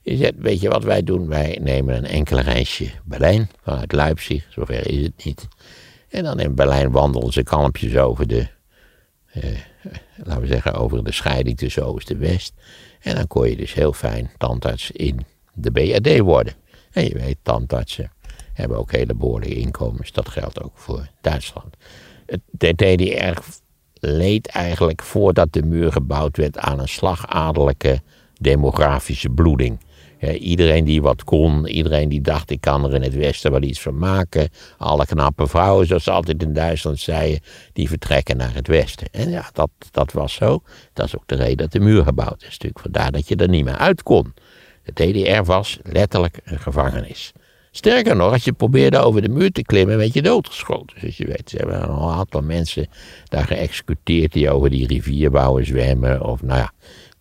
[0.02, 1.28] Je zegt, weet je wat wij doen?
[1.28, 5.48] Wij nemen een enkele reisje Berlijn vanuit Leipzig, zover is het niet.
[6.10, 8.48] En dan in Berlijn wandelen ze kalmpjes over de
[9.26, 9.50] eh,
[10.24, 12.54] laten we zeggen, over de scheiding tussen Oost en West.
[13.00, 16.54] En dan kon je dus heel fijn tandarts in de BAD worden.
[16.92, 18.12] En je weet, tandartsen
[18.54, 20.12] hebben ook hele behoorlijke inkomens.
[20.12, 21.76] Dat geldt ook voor Duitsland.
[22.52, 23.40] De DDR
[23.94, 28.02] leed eigenlijk voordat de muur gebouwd werd aan een slagadelijke
[28.40, 29.80] demografische bloeding
[30.34, 33.82] iedereen die wat kon, iedereen die dacht ik kan er in het Westen wel iets
[33.82, 34.50] van maken.
[34.78, 37.40] Alle knappe vrouwen, zoals ze altijd in Duitsland zeiden,
[37.74, 39.08] die vertrekken naar het Westen.
[39.12, 40.62] En ja, dat, dat was zo.
[40.94, 42.50] Dat is ook de reden dat de muur gebouwd is.
[42.50, 44.34] Natuurlijk vandaar dat je er niet meer uit kon.
[44.84, 47.34] De DDR was letterlijk een gevangenis.
[47.76, 50.98] Sterker nog, als je probeerde over de muur te klimmen, werd je doodgeschoten.
[51.02, 52.88] Dus je weet, ze hebben een aantal mensen
[53.24, 56.22] daar geëxecuteerd die over die rivier wouden zwemmen.
[56.22, 56.72] Of nou ja,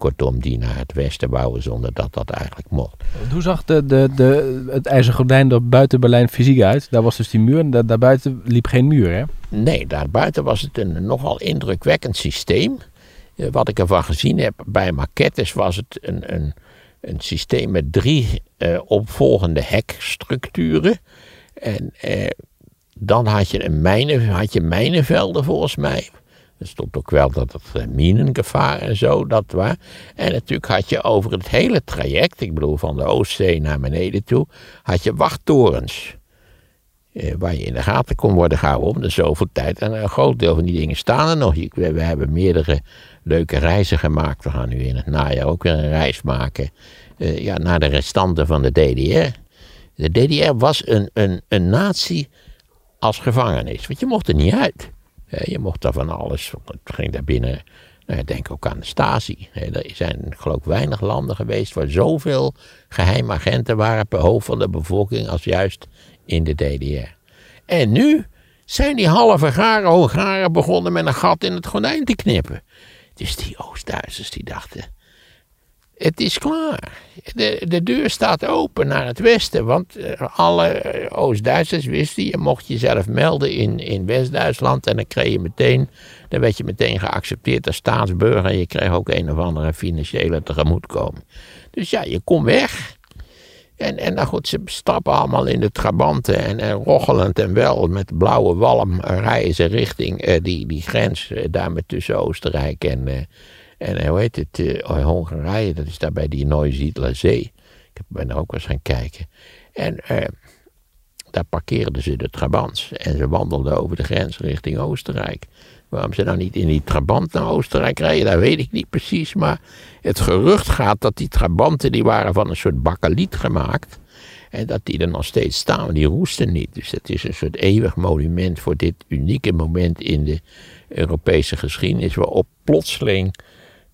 [0.04, 3.04] Kortom, die naar het westen bouwen zonder dat dat eigenlijk mocht.
[3.32, 6.86] Hoe zag de, de, de, het ijzeren gordijn er buiten Berlijn fysiek uit?
[6.90, 9.24] Daar was dus die muur en daar, daarbuiten liep geen muur, hè?
[9.48, 12.78] Nee, daarbuiten was het een nogal indrukwekkend systeem.
[13.36, 16.54] Eh, wat ik ervan gezien heb bij maquettes was het een, een,
[17.00, 20.98] een systeem met drie uh, opvolgende hekstructuren.
[21.54, 22.30] En eh,
[22.98, 26.08] dan had je, een mijnen, had je mijnenvelden volgens mij
[26.64, 29.74] er stond ook wel dat het uh, minengevaar en zo, dat was.
[30.14, 34.24] En natuurlijk had je over het hele traject, ik bedoel van de Oostzee naar beneden
[34.24, 34.46] toe,
[34.82, 36.16] had je wachttorens.
[37.12, 39.78] Eh, waar je in de gaten kon worden gehouden om de zoveel tijd.
[39.78, 41.54] En een groot deel van die dingen staan er nog.
[41.54, 42.80] We, we hebben meerdere
[43.22, 44.44] leuke reizen gemaakt.
[44.44, 46.70] We gaan nu in het najaar ook weer een reis maken.
[47.18, 49.38] Uh, ja, naar de restanten van de DDR.
[49.94, 52.28] De DDR was een, een, een natie
[52.98, 53.86] als gevangenis.
[53.86, 54.90] Want je mocht er niet uit.
[55.42, 56.52] Je mocht daar van alles.
[56.64, 57.62] Het ging daar binnen.
[58.06, 59.48] Nou, denk ook aan de Stasi.
[59.52, 62.54] Er zijn geloof ik weinig landen geweest waar zoveel
[62.88, 65.86] geheimagenten waren per hoofd van de bevolking als juist
[66.24, 67.16] in de DDR.
[67.66, 68.26] En nu
[68.64, 72.62] zijn die halve garen Hongaren begonnen met een gat in het gordijn te knippen.
[73.14, 74.84] Dus die Oost-Duitsers die dachten,
[75.98, 76.92] het is klaar.
[77.34, 79.64] De, de deur staat open naar het westen.
[79.64, 84.86] Want eh, alle eh, Oost-Duitsers wisten, je mocht jezelf melden in, in West-Duitsland.
[84.86, 85.88] En dan kreeg je meteen,
[86.28, 88.44] dan werd je meteen geaccepteerd als staatsburger.
[88.44, 91.24] En je kreeg ook een of andere financiële tegemoetkoming.
[91.70, 92.96] Dus ja, je kon weg.
[93.76, 97.86] En, en nou goed, ze stappen allemaal in de trabanten en, en rochelend en wel
[97.86, 103.28] met blauwe walm rijden ze richting uh, die, die grens daar met tussen Oostenrijk en,
[103.78, 107.52] en eh, hoe heet het, uh, Hongarije, dat is daar bij die Neusiedler Zee.
[107.92, 109.26] Ik ben er ook eens gaan kijken.
[109.72, 110.18] En uh,
[111.30, 112.92] daar parkeerden ze de Trabants.
[112.92, 115.46] En ze wandelden over de grens richting Oostenrijk.
[115.88, 119.34] Waarom ze nou niet in die Trabant naar Oostenrijk rijden, dat weet ik niet precies.
[119.34, 119.60] Maar
[120.00, 123.98] het gerucht gaat dat die Trabanten, die waren van een soort bakkeliet gemaakt.
[124.50, 126.74] En dat die er nog steeds staan, die roesten niet.
[126.74, 130.40] Dus het is een soort eeuwig monument voor dit unieke moment in de
[130.88, 132.14] Europese geschiedenis.
[132.14, 133.34] Waarop plotseling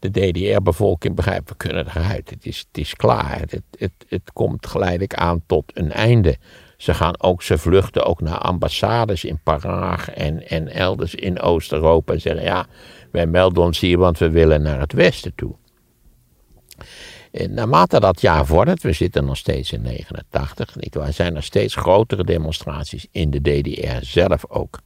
[0.00, 2.30] de DDR-bevolking begrijpt, we kunnen eruit.
[2.30, 3.40] Het is, het is klaar.
[3.40, 6.36] Het, het, het komt geleidelijk aan tot een einde.
[6.76, 12.12] Ze gaan ook, ze vluchten ook naar ambassades in Praag en, en elders in Oost-Europa
[12.12, 12.66] en zeggen, ja,
[13.10, 15.54] wij melden ons hier, want we willen naar het westen toe.
[17.32, 21.74] En naarmate dat jaar vordert, we zitten nog steeds in 89, nietwaar, zijn er steeds
[21.74, 24.80] grotere demonstraties in de DDR zelf ook.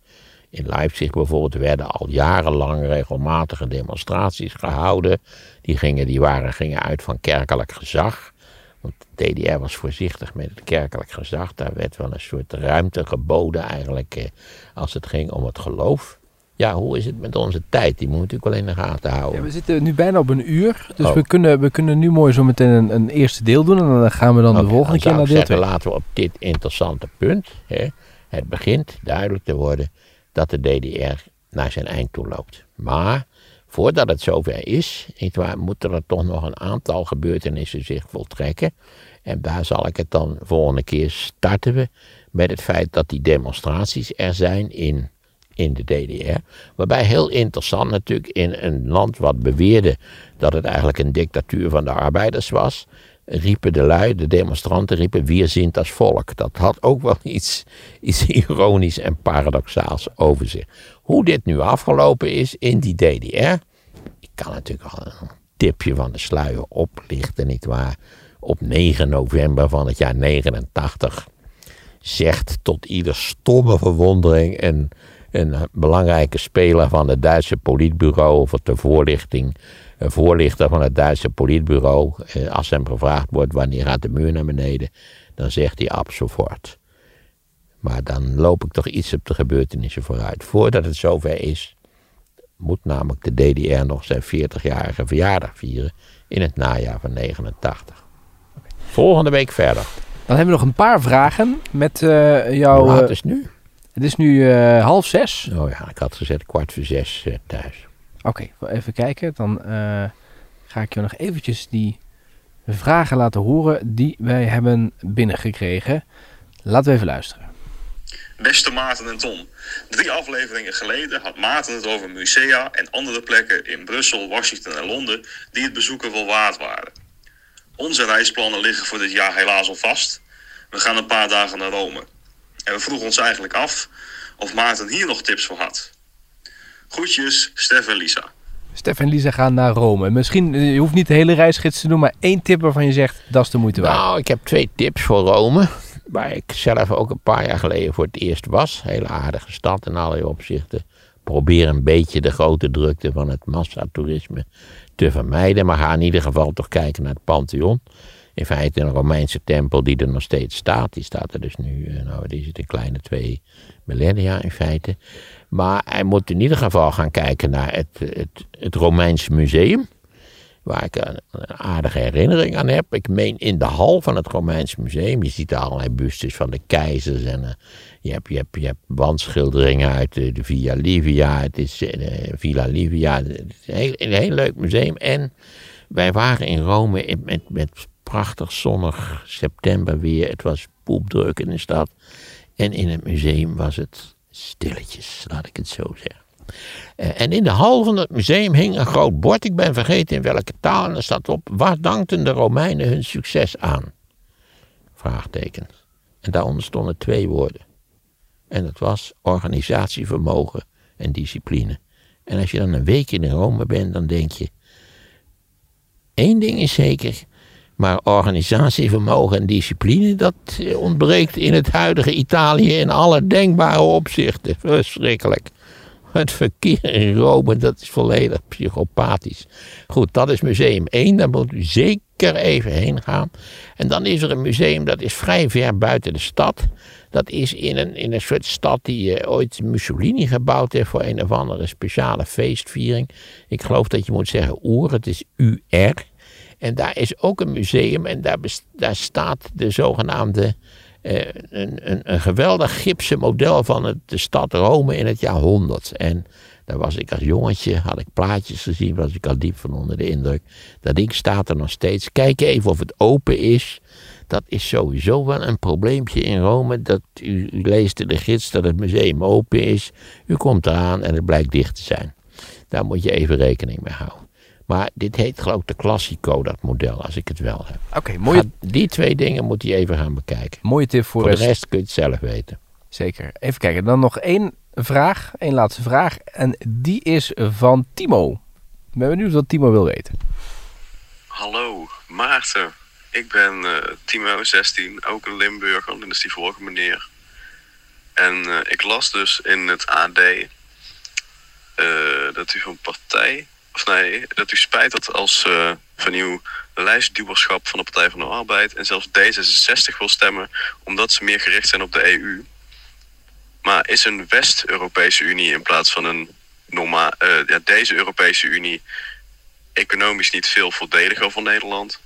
[0.55, 5.19] In Leipzig bijvoorbeeld werden al jarenlang regelmatige demonstraties gehouden.
[5.61, 8.33] Die, gingen, die waren, gingen uit van kerkelijk gezag.
[8.81, 11.55] Want de DDR was voorzichtig met het kerkelijk gezag.
[11.55, 14.25] Daar werd wel een soort ruimte geboden eigenlijk eh,
[14.75, 16.19] als het ging om het geloof.
[16.57, 17.99] Ja, hoe is het met onze tijd?
[17.99, 19.39] Die moet natuurlijk wel in de gaten houden.
[19.39, 20.87] Ja, we zitten nu bijna op een uur.
[20.97, 21.15] Dus Oh.
[21.15, 23.79] we, kunnen, we kunnen nu mooi zo meteen een, een eerste deel doen.
[23.79, 25.59] En dan gaan we dan de volgende dan keer naar deel ik 2.
[25.59, 27.49] zeggen, Laten we op dit interessante punt.
[27.67, 27.87] Hè,
[28.29, 29.91] het begint duidelijk te worden
[30.35, 32.65] dat de DDR naar zijn eind toe loopt.
[32.75, 33.27] Maar
[33.67, 35.09] voordat het zover is,
[35.57, 38.73] moeten er toch nog een aantal gebeurtenissen zich voltrekken.
[39.23, 41.89] En daar zal ik het dan volgende keer starten we
[42.31, 45.09] met het feit dat die demonstraties er zijn in,
[45.55, 46.39] in de DDR.
[46.75, 49.97] Waarbij heel interessant natuurlijk in een land wat beweerde
[50.37, 52.87] dat het eigenlijk een dictatuur van de arbeiders was,
[53.25, 56.37] riepen de lui, de demonstranten riepen, wir sind das volk.
[56.37, 57.65] Dat had ook wel iets,
[58.01, 60.65] iets ironisch en paradoxaals over zich.
[61.03, 63.63] Hoe dit nu afgelopen is in die DDR,
[64.21, 67.97] ik kan natuurlijk al een tipje van de sluier oplichten, nietwaar.
[68.41, 71.29] Op 9 november van het jaar 89
[72.01, 74.89] zegt tot ieder stomme verwondering een,
[75.31, 79.57] een belangrijke speler van het Duitse politbureau of de voorlichting,
[80.05, 84.33] een voorlichter van het Duitse politbureau, eh, als hem gevraagd wordt wanneer gaat de muur
[84.33, 84.89] naar beneden,
[85.35, 86.79] dan zegt hij ab sofort.
[87.81, 90.45] Maar dan loop ik toch iets op de gebeurtenissen vooruit.
[90.45, 91.77] Voordat het zover is,
[92.57, 95.93] moet namelijk de DDR nog zijn 40-jarige verjaardag vieren
[96.29, 98.05] in het najaar van 89.
[98.77, 99.87] Volgende week verder.
[100.27, 102.79] Dan hebben we nog een paar vragen met eh jouw...
[102.79, 103.47] Hoe laat eh, is het nu?
[103.93, 105.51] het is nu half zes.
[105.57, 107.87] Oh ja, ik had gezet kwart voor zes thuis.
[108.27, 109.35] Oké, even kijken.
[109.35, 110.05] Dan eh,
[110.67, 111.99] ga ik je nog eventjes die
[112.67, 116.05] vragen laten horen die wij hebben binnengekregen.
[116.63, 117.53] Laten we even luisteren.
[118.37, 119.49] Beste Maarten en Tom.
[119.89, 124.87] Drie afleveringen geleden had Maarten het over musea en andere plekken in Brussel, Washington en
[124.87, 126.93] Londen die het bezoeken wel waard waren.
[127.77, 130.21] Onze reisplannen liggen voor dit jaar helaas al vast.
[130.71, 132.05] We gaan een paar dagen naar Rome.
[132.65, 133.89] En we vroegen ons eigenlijk af
[134.37, 135.94] of Maarten hier nog tips voor had.
[136.95, 138.25] Groetjes, Stef en Lisa.
[138.73, 140.11] Stef en Lisa gaan naar Rome.
[140.11, 142.93] Misschien, eh, je hoeft niet de hele reisgids te doen, maar één tip waarvan je
[142.93, 143.97] zegt, dat is de moeite waard.
[143.97, 145.69] Nou, ik heb twee tips voor Rome.
[146.07, 148.83] Waar ik zelf ook een paar jaar geleden voor het eerst was.
[148.83, 150.85] Hele aardige stad in allerlei opzichten.
[151.25, 154.45] Probeer een beetje de grote drukte van het massatoerisme
[154.95, 155.67] te vermijden.
[155.67, 157.81] Maar ga in ieder geval toch kijken naar het Pantheon.
[158.35, 160.93] In feite een Romeinse tempel die er nog steeds staat.
[160.93, 163.43] Die staat er dus nu, eh, nou die zit een kleine twee
[163.85, 164.97] millennia in feite.
[165.55, 169.89] Maar hij moet in ieder geval gaan kijken naar het, het, het Romeinse museum.
[170.63, 172.95] Waar ik een, aardige herinnering aan heb.
[172.95, 175.23] Ik meen in de hal van het Romeinse museum.
[175.23, 177.23] Je ziet daar allerlei bustes van de keizers.
[177.23, 177.51] En eh,
[178.01, 181.41] je, hebt, je, hebt, je hebt wandschilderingen uit de, Via Livia.
[181.41, 183.17] Het is eh, Villa Livia.
[183.17, 184.97] Het is een heel, leuk museum.
[184.97, 185.33] En
[185.89, 187.71] wij waren in Rome met, met
[188.03, 190.29] prachtig zonnig septemberweer.
[190.29, 191.91] Het was poepdruk in de stad.
[192.57, 196.23] En in het museum was het stilletjes, laat ik het zo zeggen.
[196.97, 199.45] Eh, En in de hal van het museum hing een groot bord.
[199.45, 200.89] Ik ben vergeten in welke taal.
[200.89, 203.93] En er staat op: Waar dankten de Romeinen hun succes aan?
[204.95, 205.67] Vraagteken.
[206.21, 207.61] En daaronder stonden twee woorden.
[208.49, 210.65] En dat was organisatievermogen
[210.97, 211.79] en discipline.
[212.25, 214.51] En als je dan een week in Rome bent, dan denk je:
[216.15, 217.25] één ding is zeker.
[217.77, 224.55] Maar organisatievermogen en discipline, dat eh, ontbreekt in het huidige Italië in alle denkbare opzichten.
[224.59, 225.49] Verschrikkelijk.
[226.13, 229.47] Het verkeer in Rome, dat is volledig psychopathisch.
[229.87, 233.31] Goed, dat is museum 1, daar moet u zeker even heen gaan.
[233.77, 236.67] En dan is er een museum, dat is vrij ver buiten de stad.
[237.11, 241.03] Dat is in een, in een soort stad die eh, ooit Mussolini gebouwd heeft voor
[241.03, 243.09] een of andere speciale feestviering.
[243.49, 245.95] Ik geloof dat je moet zeggen Oer, het is UR.
[246.65, 248.39] En daar is ook een museum en daar,
[248.77, 250.55] daar staat de zogenaamde
[251.01, 255.97] eh, een, een, een geweldig gipsen model van de stad Rome in het jaar 100.
[255.97, 256.25] En
[256.65, 259.97] daar was ik als jongetje, had ik plaatjes gezien, was ik al diep van onder
[259.97, 260.43] de indruk.
[260.81, 262.13] Dat ding staat er nog steeds.
[262.13, 263.81] Kijk even of het open is.
[264.27, 266.83] Dat is sowieso wel een probleempje in Rome.
[266.83, 269.91] Dat u, u leest in de gids dat het museum open is.
[270.27, 272.15] U komt eraan en het blijkt dicht te zijn.
[272.69, 274.24] Daar moet je even rekening mee houden.
[274.67, 277.79] Maar dit heet geloof ik de Classico, dat model, als ik het wel heb.
[277.97, 280.59] Oké, mooie, die twee dingen moet je even gaan bekijken.
[280.63, 282.59] mooie tip voor, Voor de rest- rest kun je het zelf weten.
[282.89, 283.31] Zeker.
[283.39, 283.85] Even kijken.
[283.85, 285.33] Dan nog één vraag.
[285.39, 286.17] één laatste vraag.
[286.19, 288.33] En die is van Timo.
[288.93, 290.19] Ik ben benieuwd wat Timo wil weten.
[291.27, 292.73] Hallo, Maarten.
[293.11, 297.09] Ik ben eh, Timo, 16, ook een Limburger, als die vorige meneer.
[298.15, 301.87] En eh, ik las dus in het AD eh,
[302.35, 306.41] dat u van partij, of nee, dat u spijt had als eh, van uw
[306.75, 310.51] lijstduwerschap van de Partij van de Arbeid en zelfs D66 wil stemmen
[310.83, 312.45] omdat ze meer gericht zijn op de EU.
[313.63, 316.29] Maar is een West-Europese Unie in plaats van een
[316.67, 318.83] normaal, eh, ja, deze Europese Unie
[319.73, 322.01] economisch niet veel voordeliger voor Nederland?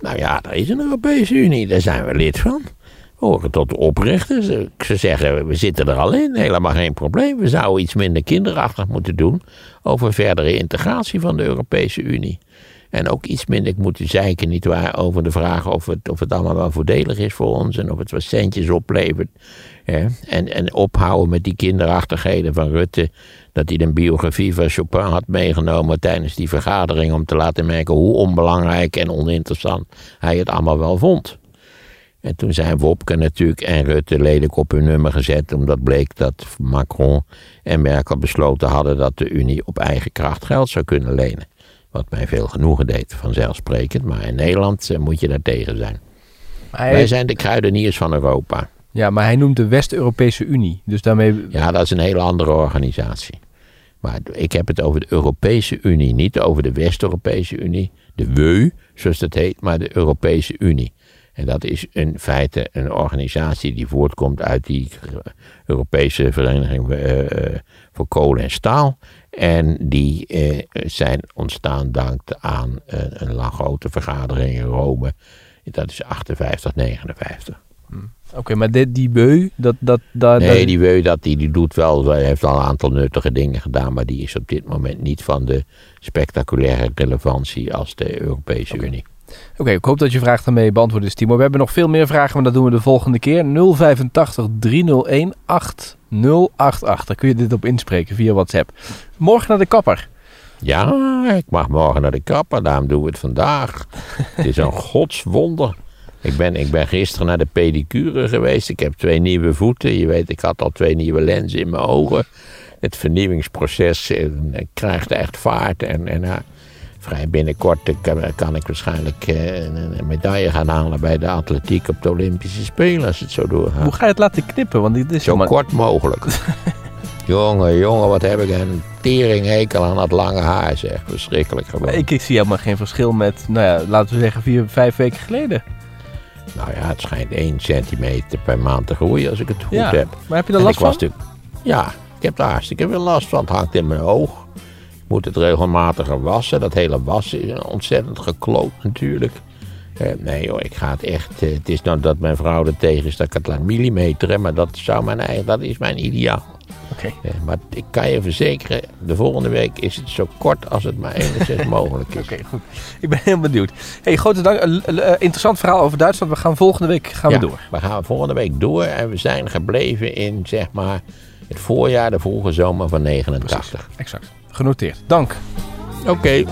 [0.00, 2.78] Nou ja, er is een Europese Unie, daar zijn we lid van.
[3.20, 4.46] Horen tot de oprichters.
[4.78, 7.38] Ze zeggen, we zitten er al in, helemaal geen probleem.
[7.38, 9.42] We zouden iets minder kinderachtig moeten doen
[9.82, 12.38] over verdere integratie van de Europese Unie.
[12.90, 16.54] En ook iets minder moeten zeiken, nietwaar, over de vraag of het, of het allemaal
[16.54, 19.28] wel voordelig is voor ons en of het wat centjes oplevert.
[19.84, 20.06] Hè?
[20.28, 23.10] En, en ophouden met die kinderachtigheden van Rutte,
[23.52, 27.94] dat hij de biografie van Chopin had meegenomen tijdens die vergadering om te laten merken
[27.94, 29.84] hoe onbelangrijk en oninteressant
[30.18, 31.38] hij het allemaal wel vond.
[32.20, 36.46] En toen zijn Wopke natuurlijk en Rutte lelijk op hun nummer gezet, omdat bleek dat
[36.58, 37.22] Macron
[37.62, 41.48] en Merkel besloten hadden dat de Unie op eigen kracht geld zou kunnen lenen.
[41.90, 46.00] Wat mij veel genoegen deed, vanzelfsprekend, maar in Nederland eh, moet je daar tegen zijn.
[46.70, 48.68] Hij, Wij zijn de kruideniers van Europa.
[48.90, 50.82] Ja, maar hij noemt de West-Europese Unie.
[50.84, 51.46] Dus daarmee...
[51.48, 53.38] Ja, dat is een hele andere organisatie.
[54.00, 58.72] Maar ik heb het over de Europese Unie, niet over de West-Europese Unie, de WEU,
[58.94, 60.92] zoals dat heet, maar de Europese Unie.
[61.32, 64.88] En dat is in feite een organisatie die voortkomt uit die
[65.66, 67.60] Europese Vereniging eh, eh,
[67.92, 68.98] voor Kolen en Staal.
[69.30, 75.12] En die eh, zijn ontstaan dank aan een lang grote vergadering in Rome.
[75.64, 77.60] Dat is 58, 59.
[78.34, 79.74] Oké, maar dit, die beu, dat...
[79.78, 82.90] dat, dat Nee, die Weu, dat, die, die doet wel, hij heeft al een aantal
[82.90, 85.64] nuttige dingen gedaan, maar die is op dit moment niet van de
[85.98, 89.04] spectaculaire relevantie als de Europese Unie.
[89.56, 91.36] Oké, ik hoop dat je vraag daarmee beantwoord is, Timo.
[91.36, 93.44] We hebben nog veel meer vragen, maar dat doen we de volgende keer.
[93.44, 97.04] 085 301 8088.
[97.04, 98.70] Daar kun je dit op inspreken via WhatsApp.
[99.16, 100.08] Morgen naar de kapper.
[100.62, 100.94] Ja,
[101.36, 103.86] ik mag morgen naar de kapper, daarom doen we het vandaag.
[104.34, 105.74] het is een godswonder.
[106.20, 108.68] Ik ben, ik ben gisteren naar de pedicure geweest.
[108.68, 109.98] Ik heb twee nieuwe voeten.
[109.98, 112.24] Je weet, ik had al twee nieuwe lenzen in mijn ogen.
[112.80, 114.28] Het vernieuwingsproces eh,
[114.74, 115.82] krijgt echt vaart.
[115.82, 116.36] En, en eh,
[117.10, 122.02] vrij binnenkort eh, kan, ik waarschijnlijk eh, een, medaille gaan halen bij de atletiek op
[122.02, 123.06] de Olympische Spelen.
[123.06, 123.82] Als het zo doorgaat.
[123.82, 124.82] Hoe ga je het laten knippen?
[124.82, 126.24] Want dit is Zo kort mogelijk.
[127.26, 131.02] jongen, jongen, wat heb ik een teringhekel aan dat lange haar, zeg.
[131.06, 131.88] Verschrikkelijk gewoon.
[131.88, 135.18] Ik, ik zie helemaal geen verschil met, nou ja, laten we zeggen, vier, vijf weken
[135.18, 135.62] geleden.
[136.56, 139.90] Nou ja, het schijnt 1 centimeter per maand te groeien als ik het goed Ja,
[139.90, 140.08] heb.
[140.26, 140.96] maar heb je er last van?
[141.62, 141.86] Ja,
[142.16, 143.40] ik heb daar hartstikke veel last van.
[143.40, 144.39] Het hangt in mijn oog.
[145.10, 146.60] Moet het regelmatiger wassen.
[146.60, 149.32] Dat hele wassen is ontzettend gekloot natuurlijk.
[149.96, 151.42] Eh, nee joh, ik ga het echt...
[151.42, 154.40] eh, het is nou dat mijn vrouw er tegen is dat ik het laat millimeteren.
[154.40, 156.42] Maar dat, zou mijn eigen, dat is mijn ideaal.
[156.92, 157.06] Oké.
[157.06, 160.98] Eh, maar ik kan je verzekeren, de volgende week is het zo kort als het
[160.98, 162.22] maar enigszins mogelijk is.
[162.24, 162.60] Oké, goed.
[163.00, 163.72] Ik ben heel benieuwd.
[164.02, 164.60] Hey, grote dank.
[165.18, 166.32] Interessant verhaal over Duitsland.
[166.32, 167.60] We gaan volgende week gaan Ja, we door.
[167.70, 171.00] We gaan volgende week door en we zijn gebleven in zeg maar
[171.48, 173.88] het voorjaar, de vroege zomer van 89.
[173.96, 175.02] Exact genoteerd.
[175.06, 175.36] Dank.
[176.06, 176.44] Oké.